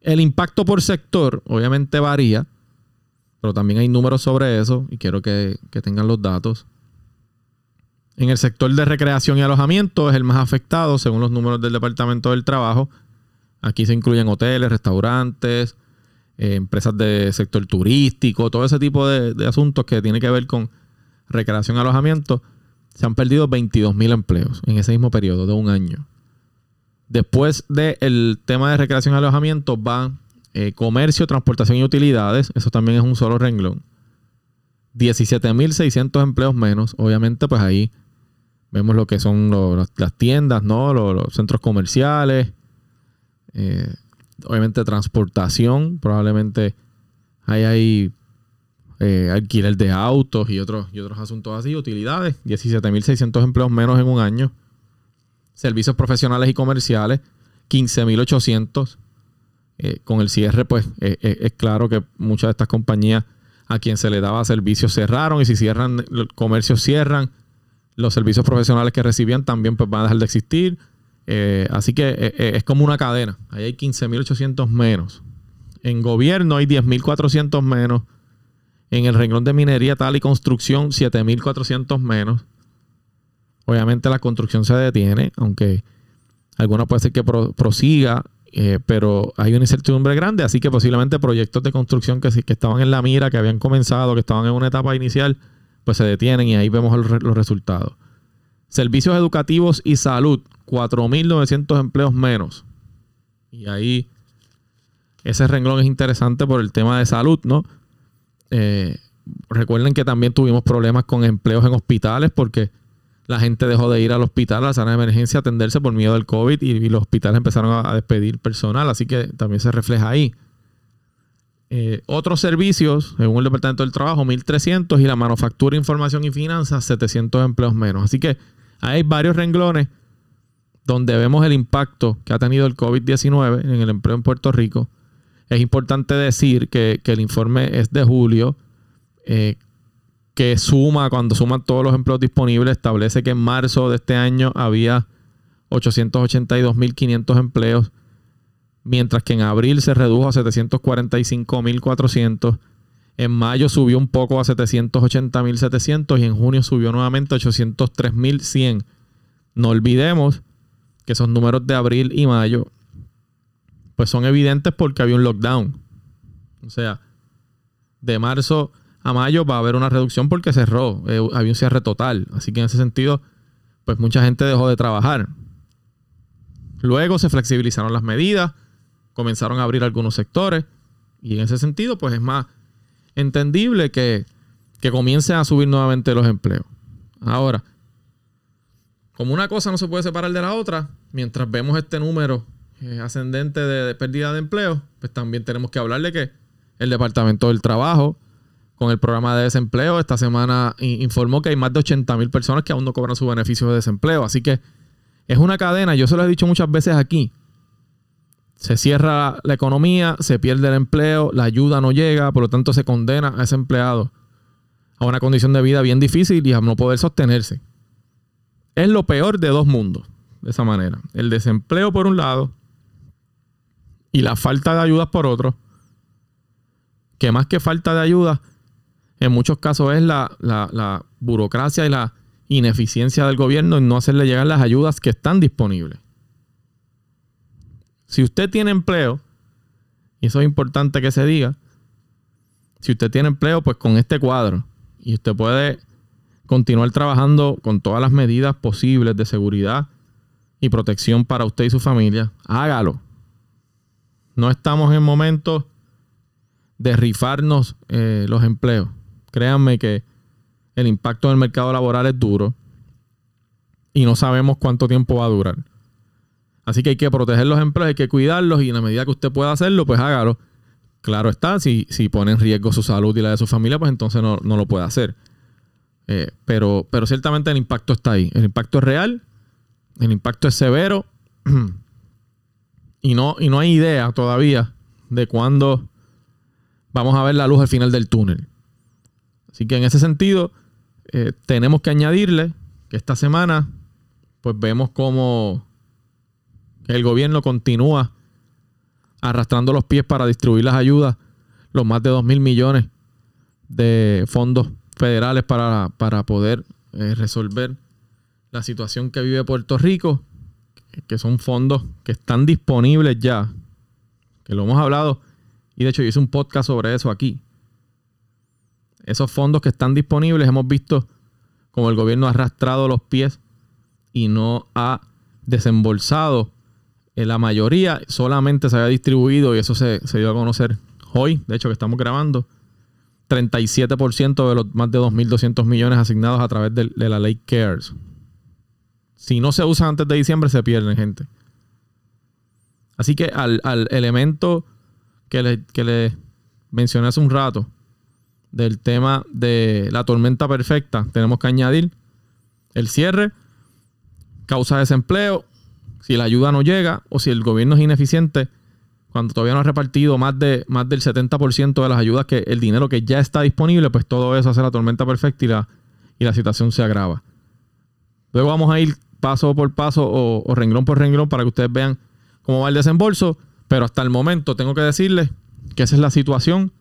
El 0.00 0.20
impacto 0.20 0.64
por 0.64 0.80
sector 0.80 1.42
obviamente 1.46 2.00
varía, 2.00 2.46
pero 3.40 3.52
también 3.52 3.78
hay 3.78 3.88
números 3.88 4.22
sobre 4.22 4.58
eso 4.58 4.86
y 4.90 4.96
quiero 4.96 5.20
que, 5.22 5.58
tengan 5.82 6.08
los 6.08 6.20
datos. 6.20 6.66
En 8.16 8.30
el 8.30 8.38
sector 8.38 8.74
de 8.74 8.84
recreación 8.84 9.38
y 9.38 9.42
alojamiento 9.42 10.08
es 10.08 10.16
el 10.16 10.24
más 10.24 10.38
afectado 10.38 10.98
según 10.98 11.20
los 11.20 11.30
números 11.30 11.60
del 11.60 11.74
Departamento 11.74 12.30
del 12.30 12.44
Trabajo. 12.44 12.88
Aquí 13.60 13.84
se 13.84 13.92
incluyen 13.92 14.26
hoteles, 14.26 14.70
restaurantes, 14.70 15.76
eh, 16.38 16.54
empresas 16.54 16.96
de 16.96 17.30
sector 17.34 17.66
turístico, 17.66 18.50
todo 18.50 18.64
ese 18.64 18.78
tipo 18.78 19.06
de, 19.06 19.34
de 19.34 19.46
asuntos 19.46 19.84
que 19.84 20.00
tienen 20.00 20.20
que 20.20 20.30
ver 20.30 20.46
con 20.46 20.70
recreación 21.28 21.76
y 21.76 21.80
alojamiento 21.80 22.42
se 22.98 23.06
han 23.06 23.14
perdido 23.14 23.46
22.000 23.46 24.12
empleos 24.12 24.60
en 24.66 24.76
ese 24.76 24.90
mismo 24.90 25.12
periodo 25.12 25.46
de 25.46 25.52
un 25.52 25.68
año. 25.68 26.08
Después 27.08 27.64
del 27.68 28.40
tema 28.44 28.72
de 28.72 28.76
recreación 28.76 29.14
y 29.14 29.18
alojamiento 29.18 29.76
van 29.76 30.18
eh, 30.52 30.72
comercio, 30.72 31.28
transportación 31.28 31.78
y 31.78 31.84
utilidades. 31.84 32.50
Eso 32.56 32.70
también 32.70 32.98
es 32.98 33.04
un 33.04 33.14
solo 33.14 33.38
renglón. 33.38 33.84
17.600 34.96 36.20
empleos 36.24 36.56
menos. 36.56 36.96
Obviamente, 36.98 37.46
pues 37.46 37.62
ahí 37.62 37.92
vemos 38.72 38.96
lo 38.96 39.06
que 39.06 39.20
son 39.20 39.76
las 39.96 40.12
tiendas, 40.18 40.64
¿no? 40.64 40.92
Los, 40.92 41.34
centros 41.34 41.60
comerciales. 41.60 42.52
Eh, 43.52 43.94
obviamente, 44.44 44.82
transportación. 44.82 46.00
Probablemente 46.00 46.74
ahí 47.44 47.62
hay 47.62 48.12
eh, 49.00 49.30
alquiler 49.32 49.76
de 49.76 49.90
autos 49.90 50.50
y 50.50 50.58
otros, 50.58 50.88
y 50.92 51.00
otros 51.00 51.18
asuntos 51.18 51.58
así, 51.58 51.76
utilidades, 51.76 52.36
17.600 52.44 53.42
empleos 53.42 53.70
menos 53.70 53.98
en 53.98 54.06
un 54.06 54.20
año, 54.20 54.52
servicios 55.54 55.96
profesionales 55.96 56.48
y 56.48 56.54
comerciales, 56.54 57.20
15.800. 57.68 58.98
Eh, 59.80 60.00
con 60.02 60.20
el 60.20 60.28
cierre, 60.28 60.64
pues 60.64 60.86
eh, 61.00 61.18
eh, 61.22 61.38
es 61.40 61.52
claro 61.52 61.88
que 61.88 62.02
muchas 62.16 62.48
de 62.48 62.50
estas 62.50 62.66
compañías 62.66 63.24
a 63.68 63.78
quien 63.78 63.96
se 63.96 64.10
le 64.10 64.20
daba 64.20 64.44
servicios 64.44 64.92
cerraron 64.92 65.40
y 65.40 65.44
si 65.44 65.54
cierran, 65.54 66.04
los 66.10 66.26
comercios 66.34 66.82
cierran, 66.82 67.30
los 67.94 68.12
servicios 68.12 68.44
profesionales 68.44 68.92
que 68.92 69.04
recibían 69.04 69.44
también 69.44 69.76
pues, 69.76 69.88
van 69.88 70.00
a 70.00 70.02
dejar 70.04 70.18
de 70.18 70.24
existir. 70.24 70.78
así 71.70 71.92
que 71.92 72.34
es 72.36 72.64
como 72.64 72.84
una 72.84 72.98
cadena. 72.98 73.38
Ahí 73.50 73.64
hay 73.64 73.72
15.800 73.74 74.68
menos. 74.68 75.22
En 75.84 76.02
gobierno 76.02 76.56
hay 76.56 76.66
10.400 76.66 77.62
menos. 77.62 78.02
En 78.90 79.04
el 79.04 79.14
renglón 79.14 79.44
de 79.44 79.52
minería, 79.52 79.96
tal 79.96 80.16
y 80.16 80.20
construcción, 80.20 80.90
7.400 80.90 81.98
menos. 81.98 82.44
Obviamente 83.66 84.08
la 84.08 84.18
construcción 84.18 84.64
se 84.64 84.74
detiene, 84.74 85.32
aunque 85.36 85.84
alguna 86.56 86.86
puede 86.86 87.00
ser 87.00 87.12
que 87.12 87.22
prosiga 87.22 88.24
eh, 88.52 88.78
pero 88.84 89.34
hay 89.36 89.54
una 89.54 89.64
incertidumbre 89.64 90.14
grande, 90.14 90.42
así 90.42 90.58
que 90.58 90.70
posiblemente 90.70 91.18
proyectos 91.18 91.62
de 91.62 91.70
construcción 91.70 92.20
que, 92.20 92.30
que 92.42 92.52
estaban 92.54 92.80
en 92.80 92.90
la 92.90 93.02
mira, 93.02 93.30
que 93.30 93.36
habían 93.36 93.58
comenzado, 93.58 94.14
que 94.14 94.20
estaban 94.20 94.46
en 94.46 94.52
una 94.52 94.68
etapa 94.68 94.96
inicial, 94.96 95.36
pues 95.84 95.98
se 95.98 96.04
detienen 96.04 96.48
y 96.48 96.56
ahí 96.56 96.68
vemos 96.68 96.96
los 96.96 97.36
resultados. 97.36 97.92
Servicios 98.68 99.16
educativos 99.16 99.82
y 99.84 99.96
salud, 99.96 100.40
4.900 100.66 101.78
empleos 101.78 102.12
menos. 102.12 102.64
Y 103.50 103.66
ahí 103.66 104.08
ese 105.24 105.46
renglón 105.46 105.80
es 105.80 105.86
interesante 105.86 106.46
por 106.46 106.60
el 106.60 106.72
tema 106.72 106.98
de 106.98 107.06
salud, 107.06 107.40
¿no? 107.44 107.64
Eh, 108.50 108.96
recuerden 109.50 109.94
que 109.94 110.04
también 110.04 110.32
tuvimos 110.32 110.62
problemas 110.62 111.04
con 111.04 111.24
empleos 111.24 111.64
en 111.64 111.72
hospitales 111.72 112.30
porque 112.34 112.70
la 113.26 113.38
gente 113.38 113.66
dejó 113.66 113.90
de 113.90 114.00
ir 114.00 114.12
al 114.12 114.22
hospital, 114.22 114.64
a 114.64 114.68
la 114.68 114.74
sala 114.74 114.92
de 114.92 115.02
emergencia, 115.02 115.38
a 115.38 115.40
atenderse 115.40 115.80
por 115.80 115.92
miedo 115.92 116.14
del 116.14 116.24
COVID 116.24 116.62
y, 116.62 116.88
los 116.88 117.02
hospitales 117.02 117.36
empezaron 117.36 117.86
a, 117.86 117.94
despedir 117.94 118.38
personal, 118.38 118.88
así 118.88 119.04
que 119.04 119.28
también 119.36 119.60
se 119.60 119.70
refleja 119.70 120.08
ahí. 120.08 120.34
Eh, 121.68 122.00
otros 122.06 122.40
servicios, 122.40 123.14
según 123.18 123.38
el 123.38 123.44
Departamento 123.44 123.82
del 123.82 123.92
Trabajo, 123.92 124.24
1.300 124.24 124.98
y 124.98 125.04
la 125.04 125.16
manufactura, 125.16 125.76
información 125.76 126.24
y 126.24 126.30
finanzas, 126.30 126.86
700 126.86 127.44
empleos 127.44 127.74
menos. 127.74 128.02
Así 128.02 128.18
que 128.18 128.38
hay 128.80 129.02
varios 129.02 129.36
renglones 129.36 129.88
donde 130.86 131.14
vemos 131.18 131.44
el 131.44 131.52
impacto 131.52 132.16
que 132.24 132.32
ha 132.32 132.38
tenido 132.38 132.66
el 132.66 132.74
COVID-19 132.74 133.62
en 133.62 133.70
el 133.82 133.90
empleo 133.90 134.16
en 134.16 134.22
Puerto 134.22 134.52
Rico. 134.52 134.88
Es 135.48 135.60
importante 135.60 136.14
decir 136.14 136.68
que, 136.68 137.00
el 137.04 137.20
informe 137.20 137.78
es 137.78 137.90
de 137.90 138.02
julio. 138.04 138.56
Eh, 139.26 139.56
que 140.34 140.56
suma, 140.56 141.10
cuando 141.10 141.34
suman 141.34 141.64
todos 141.64 141.82
los 141.82 141.92
empleos 141.94 142.20
disponibles, 142.20 142.70
establece 142.72 143.24
que 143.24 143.30
en 143.30 143.38
marzo 143.38 143.90
de 143.90 143.96
este 143.96 144.14
año 144.14 144.52
había 144.54 145.08
882.500 145.70 147.38
empleos, 147.38 147.90
mientras 148.84 149.24
que 149.24 149.32
en 149.32 149.40
abril 149.40 149.82
se 149.82 149.94
redujo 149.94 150.28
a 150.28 150.32
745.400. 150.32 152.60
En 153.16 153.32
mayo 153.32 153.68
subió 153.68 153.98
un 153.98 154.06
poco 154.06 154.38
a 154.38 154.44
780.700 154.44 156.20
y 156.20 156.24
en 156.24 156.36
junio 156.36 156.62
subió 156.62 156.92
nuevamente 156.92 157.34
a 157.34 157.38
803.100. 157.38 158.84
No 159.56 159.70
olvidemos 159.70 160.42
que 161.04 161.14
esos 161.14 161.28
números 161.28 161.66
de 161.66 161.74
abril 161.74 162.12
y 162.14 162.28
mayo 162.28 162.70
pues 163.98 164.10
son 164.10 164.24
evidentes 164.24 164.72
porque 164.72 165.02
había 165.02 165.16
un 165.16 165.24
lockdown. 165.24 165.76
O 166.64 166.70
sea, 166.70 167.00
de 168.00 168.20
marzo 168.20 168.70
a 169.02 169.12
mayo 169.12 169.44
va 169.44 169.56
a 169.56 169.58
haber 169.58 169.74
una 169.74 169.88
reducción 169.88 170.28
porque 170.28 170.52
cerró, 170.52 171.02
eh, 171.08 171.18
había 171.34 171.50
un 171.50 171.56
cierre 171.56 171.80
total. 171.80 172.28
Así 172.32 172.52
que 172.52 172.60
en 172.60 172.66
ese 172.66 172.76
sentido, 172.76 173.22
pues 173.84 173.98
mucha 173.98 174.22
gente 174.22 174.44
dejó 174.44 174.68
de 174.68 174.76
trabajar. 174.76 175.28
Luego 176.80 177.18
se 177.18 177.28
flexibilizaron 177.28 177.92
las 177.92 178.04
medidas, 178.04 178.52
comenzaron 179.14 179.58
a 179.58 179.64
abrir 179.64 179.82
algunos 179.82 180.14
sectores 180.14 180.64
y 181.20 181.34
en 181.34 181.40
ese 181.40 181.58
sentido, 181.58 181.98
pues 181.98 182.14
es 182.14 182.20
más 182.20 182.46
entendible 183.16 183.90
que, 183.90 184.26
que 184.80 184.92
comiencen 184.92 185.34
a 185.34 185.44
subir 185.44 185.66
nuevamente 185.66 186.14
los 186.14 186.24
empleos. 186.24 186.64
Ahora, 187.20 187.64
como 189.14 189.34
una 189.34 189.48
cosa 189.48 189.72
no 189.72 189.76
se 189.76 189.88
puede 189.88 190.04
separar 190.04 190.30
de 190.30 190.40
la 190.40 190.54
otra, 190.54 190.88
mientras 191.10 191.50
vemos 191.50 191.76
este 191.76 191.98
número 191.98 192.46
eh, 192.82 193.00
ascendente 193.00 193.60
de, 193.60 193.84
de 193.84 193.94
pérdida 193.94 194.32
de 194.32 194.38
empleo, 194.38 194.82
pues 195.00 195.12
también 195.12 195.44
tenemos 195.44 195.70
que 195.70 195.78
hablar 195.78 196.00
de 196.00 196.12
que 196.12 196.30
el 196.78 196.90
Departamento 196.90 197.48
del 197.48 197.60
Trabajo 197.60 198.16
con 198.78 198.90
el 198.90 198.98
programa 198.98 199.36
de 199.36 199.44
desempleo. 199.44 199.98
Esta 199.98 200.16
semana 200.16 200.74
informó 200.78 201.42
que 201.42 201.50
hay 201.50 201.56
más 201.56 201.72
de 201.72 201.80
80 201.80 202.16
mil 202.16 202.30
personas 202.30 202.62
que 202.62 202.72
aún 202.72 202.84
no 202.84 202.92
cobran 202.92 203.16
su 203.16 203.26
beneficio 203.26 203.68
de 203.68 203.74
desempleo. 203.74 204.24
Así 204.24 204.40
que 204.40 204.60
es 205.26 205.38
una 205.38 205.58
cadena, 205.58 205.94
yo 205.94 206.06
se 206.06 206.16
lo 206.16 206.24
he 206.24 206.28
dicho 206.28 206.46
muchas 206.46 206.70
veces 206.70 206.94
aquí. 206.94 207.32
Se 208.54 208.76
cierra 208.76 209.38
la 209.44 209.54
economía, 209.54 210.16
se 210.20 210.38
pierde 210.38 210.68
el 210.68 210.74
empleo, 210.74 211.30
la 211.32 211.44
ayuda 211.44 211.80
no 211.80 211.92
llega, 211.92 212.32
por 212.32 212.44
lo 212.44 212.48
tanto 212.48 212.72
se 212.72 212.84
condena 212.84 213.34
a 213.36 213.44
ese 213.44 213.54
empleado 213.54 214.12
a 214.98 215.06
una 215.06 215.20
condición 215.20 215.52
de 215.52 215.62
vida 215.62 215.80
bien 215.82 216.00
difícil 216.00 216.44
y 216.44 216.52
a 216.52 216.60
no 216.60 216.74
poder 216.74 216.98
sostenerse. 216.98 217.60
Es 218.74 218.88
lo 218.88 219.04
peor 219.06 219.38
de 219.38 219.48
dos 219.48 219.66
mundos, 219.66 220.08
de 220.40 220.50
esa 220.50 220.64
manera. 220.64 220.98
El 221.14 221.30
desempleo 221.30 221.92
por 221.92 222.06
un 222.06 222.16
lado 222.16 222.52
y 224.12 224.22
la 224.22 224.36
falta 224.36 224.74
de 224.74 224.80
ayudas 224.80 225.08
por 225.08 225.26
otro. 225.26 225.56
Que 227.18 227.32
más 227.32 227.46
que 227.46 227.60
falta 227.60 227.94
de 227.94 228.00
ayuda, 228.00 228.40
en 229.20 229.32
muchos 229.32 229.58
casos 229.58 229.94
es 229.94 230.02
la, 230.02 231.04
burocracia 231.20 231.84
y 231.84 231.88
la 231.88 232.14
ineficiencia 232.48 233.26
del 233.26 233.36
gobierno 233.36 233.78
en 233.78 233.88
no 233.88 233.96
hacerle 233.96 234.26
llegar 234.26 234.46
las 234.46 234.60
ayudas 234.60 235.00
que 235.00 235.10
están 235.10 235.40
disponibles. 235.40 235.98
Si 238.06 238.22
usted 238.22 238.48
tiene 238.48 238.70
empleo, 238.70 239.20
y 240.20 240.28
eso 240.28 240.40
es 240.40 240.46
importante 240.46 241.02
que 241.02 241.10
se 241.10 241.26
diga, 241.26 241.56
si 242.80 242.92
usted 242.92 243.10
tiene 243.10 243.28
empleo, 243.28 243.62
pues 243.62 243.76
con 243.76 243.96
este 243.96 244.18
cuadro, 244.18 244.64
y 244.98 245.14
usted 245.14 245.34
puede 245.34 245.78
continuar 246.46 246.90
trabajando 246.92 247.58
con 247.60 247.80
todas 247.80 248.00
las 248.00 248.10
medidas 248.10 248.56
posibles 248.56 249.16
de 249.16 249.26
seguridad 249.26 249.88
y 250.60 250.70
protección 250.70 251.24
para 251.24 251.44
usted 251.44 251.64
y 251.64 251.70
su 251.70 251.80
familia, 251.80 252.32
hágalo. 252.46 253.00
No 254.38 254.50
estamos 254.50 254.94
en 254.94 255.02
momentos 255.02 255.66
de 256.78 256.96
rifarnos 256.96 257.76
eh, 257.88 258.24
los 258.28 258.42
empleos 258.42 258.88
créanme 259.30 259.78
que 259.78 260.04
el 260.74 260.86
impacto 260.86 261.28
en 261.28 261.32
el 261.32 261.38
mercado 261.38 261.72
laboral 261.72 262.06
es 262.06 262.18
duro 262.18 262.54
y 263.92 264.04
no 264.04 264.16
sabemos 264.16 264.58
cuánto 264.58 264.88
tiempo 264.88 265.16
va 265.16 265.26
a 265.26 265.28
durar. 265.28 265.56
Así 266.64 266.82
que 266.82 266.90
hay 266.90 266.96
que 266.96 267.10
proteger 267.10 267.46
los 267.46 267.60
empleos, 267.60 267.88
hay 267.88 267.94
que 267.94 268.08
cuidarlos 268.08 268.62
y 268.62 268.68
en 268.68 268.74
la 268.74 268.82
medida 268.82 269.04
que 269.04 269.10
usted 269.10 269.32
pueda 269.32 269.52
hacerlo, 269.52 269.86
pues 269.86 269.98
hágalo. 270.00 270.38
Claro 271.00 271.30
está, 271.30 271.58
si, 271.60 271.86
si 271.88 272.08
pone 272.08 272.32
en 272.32 272.38
riesgo 272.38 272.72
su 272.72 272.82
salud 272.82 273.16
y 273.16 273.22
la 273.22 273.30
de 273.30 273.36
su 273.36 273.46
familia, 273.46 273.78
pues 273.78 273.88
entonces 273.88 274.20
no, 274.20 274.38
lo 274.42 274.66
puede 274.66 274.84
hacer. 274.84 275.16
Eh, 276.06 276.30
pero, 276.44 276.86
pero 276.90 277.06
ciertamente 277.06 277.50
el 277.50 277.56
impacto 277.56 277.92
está 277.92 278.12
ahí. 278.12 278.30
El 278.34 278.44
impacto 278.44 278.78
es 278.78 278.84
real, 278.84 279.22
el 280.00 280.12
impacto 280.12 280.48
es 280.48 280.54
severo 280.54 281.06
y 283.00 283.14
no, 283.14 283.36
y 283.38 283.48
no 283.48 283.58
hay 283.58 283.72
idea 283.72 284.12
todavía 284.12 284.74
de 285.10 285.26
cuándo 285.26 285.88
vamos 286.92 287.14
a 287.14 287.22
ver 287.22 287.34
la 287.34 287.46
luz 287.46 287.60
al 287.60 287.68
final 287.68 287.92
del 287.92 288.08
túnel. 288.08 288.48
Así 289.50 289.66
que 289.66 289.76
en 289.76 289.84
ese 289.84 289.98
sentido, 289.98 290.52
eh, 291.12 291.32
tenemos 291.46 291.80
que 291.80 291.90
añadirle 291.90 292.52
que 292.88 292.96
esta 292.96 293.16
semana, 293.16 293.68
pues 294.40 294.56
vemos 294.58 294.90
cómo 294.90 295.66
el 296.86 297.02
gobierno 297.02 297.42
continúa 297.42 298.12
arrastrando 299.20 299.72
los 299.72 299.84
pies 299.84 300.04
para 300.04 300.26
distribuir 300.26 300.64
las 300.64 300.74
ayudas, 300.74 301.16
los 301.72 301.84
más 301.84 302.02
de 302.02 302.10
2 302.10 302.24
mil 302.24 302.40
millones 302.40 302.86
de 303.68 304.24
fondos 304.26 304.68
federales 304.96 305.44
para, 305.44 305.90
para 305.96 306.24
poder 306.24 306.64
eh, 306.92 307.14
resolver 307.14 307.76
la 308.50 308.62
situación 308.62 309.10
que 309.10 309.20
vive 309.20 309.44
Puerto 309.44 309.76
Rico, 309.76 310.22
que 311.06 311.18
son 311.18 311.38
fondos 311.38 311.84
que 312.04 312.12
están 312.12 312.46
disponibles 312.46 313.18
ya, 313.18 313.52
que 314.44 314.54
lo 314.54 314.64
hemos 314.64 314.78
hablado, 314.78 315.20
y 315.76 315.84
de 315.84 315.90
hecho 315.90 316.02
yo 316.02 316.08
hice 316.08 316.18
un 316.18 316.28
podcast 316.28 316.66
sobre 316.66 316.94
eso 316.94 317.10
aquí 317.10 317.40
esos 319.08 319.32
fondos 319.32 319.62
que 319.62 319.70
están 319.70 319.94
disponibles, 319.94 320.46
hemos 320.46 320.68
visto 320.68 321.06
como 321.70 321.88
el 321.88 321.96
gobierno 321.96 322.26
ha 322.26 322.30
arrastrado 322.30 322.88
los 322.88 323.00
pies 323.02 323.40
y 324.12 324.28
no 324.28 324.66
ha 324.74 325.00
desembolsado 325.46 326.50
en 327.16 327.28
la 327.28 327.38
mayoría, 327.38 328.00
solamente 328.06 328.68
se 328.68 328.76
había 328.76 328.88
distribuido 328.88 329.56
y 329.56 329.58
eso 329.58 329.74
se, 329.74 330.00
dio 330.12 330.30
a 330.30 330.34
conocer 330.34 330.76
hoy, 331.14 331.42
de 331.46 331.56
hecho 331.56 331.70
que 331.70 331.72
estamos 331.72 331.98
grabando, 331.98 332.46
37% 333.30 334.48
de 334.48 334.54
los 334.54 334.74
más 334.74 334.90
de 334.90 334.98
2.200 334.98 335.64
millones 335.64 335.98
asignados 335.98 336.40
a 336.40 336.48
través 336.48 336.74
de, 336.74 336.90
la 336.96 337.18
ley 337.18 337.36
CARES. 337.36 337.94
Si 339.18 339.40
no 339.40 339.50
se 339.50 339.64
usa 339.64 339.88
antes 339.88 340.06
de 340.06 340.14
diciembre, 340.14 340.48
se 340.48 340.62
pierden, 340.62 340.96
gente. 340.96 341.26
Así 342.96 343.16
que 343.16 343.26
al, 343.26 343.60
elemento 343.90 344.64
que 345.28 345.42
le, 345.42 345.64
que 345.72 345.82
le 345.82 346.16
mencioné 346.70 347.08
hace 347.08 347.18
un 347.18 347.28
rato, 347.28 347.66
del 348.52 348.78
tema 348.78 349.24
de 349.30 349.88
la 349.92 350.04
tormenta 350.04 350.48
perfecta, 350.48 351.06
tenemos 351.12 351.38
que 351.38 351.48
añadir 351.48 351.90
el 352.74 352.88
cierre, 352.88 353.32
causa 354.46 354.78
desempleo, 354.78 355.44
si 356.00 356.16
la 356.16 356.24
ayuda 356.24 356.52
no 356.52 356.62
llega 356.62 357.02
o 357.08 357.18
si 357.18 357.30
el 357.30 357.42
gobierno 357.42 357.74
es 357.74 357.82
ineficiente, 357.82 358.48
cuando 359.10 359.34
todavía 359.34 359.54
no 359.54 359.60
ha 359.60 359.64
repartido 359.64 360.16
más, 360.16 360.38
de, 360.38 360.64
más 360.68 360.88
del 360.88 361.00
70% 361.00 361.82
de 361.82 361.88
las 361.88 361.98
ayudas, 361.98 362.26
que 362.26 362.44
el 362.46 362.60
dinero 362.60 362.88
que 362.88 363.02
ya 363.02 363.18
está 363.18 363.42
disponible, 363.42 363.90
pues 363.90 364.06
todo 364.06 364.38
eso 364.38 364.50
hace 364.50 364.62
la 364.62 364.70
tormenta 364.70 365.04
perfecta 365.04 365.44
y 365.44 365.48
la, 365.48 365.68
y 366.18 366.24
la 366.24 366.32
situación 366.32 366.72
se 366.72 366.82
agrava. 366.82 367.22
Luego 368.32 368.48
vamos 368.48 368.72
a 368.72 368.80
ir 368.80 368.96
paso 369.20 369.54
por 369.54 369.74
paso 369.74 370.08
o, 370.08 370.54
renglón 370.54 370.84
por 370.84 370.98
renglón 370.98 371.28
para 371.28 371.42
que 371.42 371.48
ustedes 371.48 371.72
vean 371.72 371.98
cómo 372.42 372.60
va 372.60 372.68
el 372.68 372.74
desembolso, 372.74 373.38
pero 373.66 373.84
hasta 373.84 374.02
el 374.02 374.10
momento 374.10 374.56
tengo 374.56 374.74
que 374.74 374.80
decirles 374.80 375.30
que 375.74 375.82
esa 375.82 375.96
es 375.96 376.00
la 376.00 376.10
situación 376.10 376.72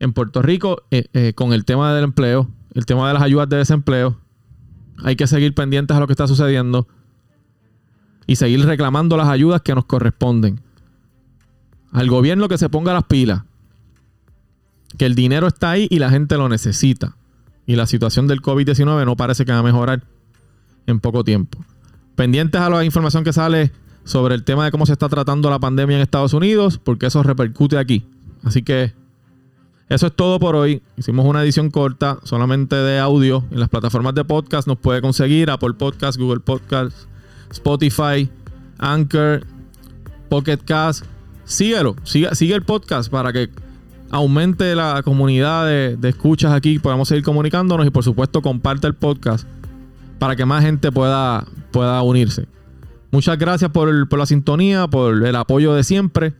en 0.00 0.12
Puerto 0.12 0.42
Rico 0.42 0.82
eh, 0.90 1.06
eh, 1.12 1.32
con 1.34 1.52
el 1.52 1.64
tema 1.64 1.94
del 1.94 2.04
empleo, 2.04 2.48
el 2.74 2.86
tema 2.86 3.08
de 3.08 3.14
las 3.14 3.22
ayudas 3.22 3.48
de 3.48 3.56
desempleo. 3.56 4.18
Hay 5.04 5.16
que 5.16 5.26
seguir 5.26 5.54
pendientes 5.54 5.96
a 5.96 6.00
lo 6.00 6.06
que 6.06 6.12
está 6.12 6.26
sucediendo 6.26 6.86
y 8.26 8.36
seguir 8.36 8.64
reclamando 8.64 9.16
las 9.16 9.28
ayudas 9.28 9.62
que 9.62 9.74
nos 9.74 9.84
corresponden. 9.84 10.60
al 11.90 12.08
gobierno 12.08 12.48
que 12.48 12.56
se 12.56 12.68
ponga 12.68 12.94
las 12.94 13.04
pilas. 13.04 13.42
Que 14.96 15.06
el 15.06 15.14
dinero 15.14 15.46
está 15.46 15.70
ahí 15.70 15.86
y 15.90 15.98
la 15.98 16.10
gente 16.10 16.36
lo 16.36 16.48
necesita. 16.48 17.16
Y 17.66 17.76
la 17.76 17.86
situación 17.86 18.26
del 18.26 18.40
COVID-19 18.40 19.04
no 19.04 19.16
parece 19.16 19.44
que 19.44 19.52
va 19.52 19.58
a 19.58 19.62
mejorar 19.62 20.04
en 20.86 21.00
poco 21.00 21.24
tiempo. 21.24 21.58
Pendientes 22.14 22.60
a 22.60 22.70
la 22.70 22.84
información 22.84 23.24
que 23.24 23.32
sale 23.32 23.72
sobre 24.04 24.34
el 24.34 24.44
tema 24.44 24.64
de 24.64 24.70
cómo 24.70 24.86
se 24.86 24.92
está 24.92 25.08
tratando 25.08 25.50
la 25.50 25.58
pandemia 25.58 25.96
en 25.96 26.02
Estados 26.02 26.34
Unidos, 26.34 26.78
porque 26.82 27.06
eso 27.06 27.22
repercute 27.22 27.78
aquí. 27.78 28.04
Así 28.44 28.62
que 28.62 28.92
eso 29.88 30.06
es 30.06 30.12
todo 30.14 30.40
por 30.40 30.56
hoy. 30.56 30.82
Hicimos 30.96 31.26
una 31.26 31.42
edición 31.42 31.70
corta, 31.70 32.18
solamente 32.24 32.76
de 32.76 32.98
audio. 32.98 33.44
En 33.50 33.60
las 33.60 33.68
plataformas 33.68 34.14
de 34.14 34.24
podcast 34.24 34.66
nos 34.66 34.78
puede 34.78 35.02
conseguir 35.02 35.50
Apple 35.50 35.74
Podcast, 35.74 36.18
Google 36.18 36.40
Podcast, 36.40 36.96
Spotify, 37.50 38.30
Anchor, 38.78 39.46
Pocket 40.28 40.58
Cast. 40.64 41.04
Síguelo, 41.44 41.96
sigue, 42.04 42.54
el 42.54 42.62
podcast 42.62 43.10
para 43.10 43.32
que 43.32 43.50
aumente 44.10 44.74
la 44.74 45.02
comunidad 45.04 45.66
de, 45.66 46.08
escuchas 46.08 46.52
aquí, 46.52 46.78
podamos 46.78 47.08
seguir 47.08 47.24
comunicándonos 47.24 47.86
y 47.86 47.90
por 47.90 48.04
supuesto 48.04 48.40
comparte 48.40 48.86
el 48.86 48.94
podcast 48.94 49.46
para 50.22 50.36
que 50.36 50.46
más 50.46 50.62
gente 50.62 50.92
pueda, 50.92 51.44
pueda 51.72 52.00
unirse. 52.02 52.46
Muchas 53.10 53.36
gracias 53.36 53.72
por, 53.72 54.16
la 54.16 54.24
sintonía, 54.24 54.86
por 54.86 55.26
el 55.26 55.34
apoyo 55.34 55.74
de 55.74 55.82
siempre. 55.82 56.32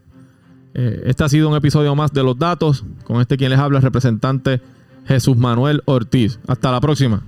Eh, 0.72 1.02
este 1.06 1.24
ha 1.24 1.28
sido 1.28 1.48
un 1.48 1.56
episodio 1.56 1.92
más 1.96 2.12
de 2.12 2.22
Los 2.22 2.38
Datos. 2.38 2.84
Con 3.02 3.20
este 3.20 3.36
quien 3.36 3.50
les 3.50 3.58
habla, 3.58 3.78
el 3.78 3.82
representante 3.82 4.60
Jesús 5.04 5.36
Manuel 5.36 5.82
Ortiz. 5.86 6.38
Hasta 6.46 6.70
la 6.70 6.80
próxima. 6.80 7.24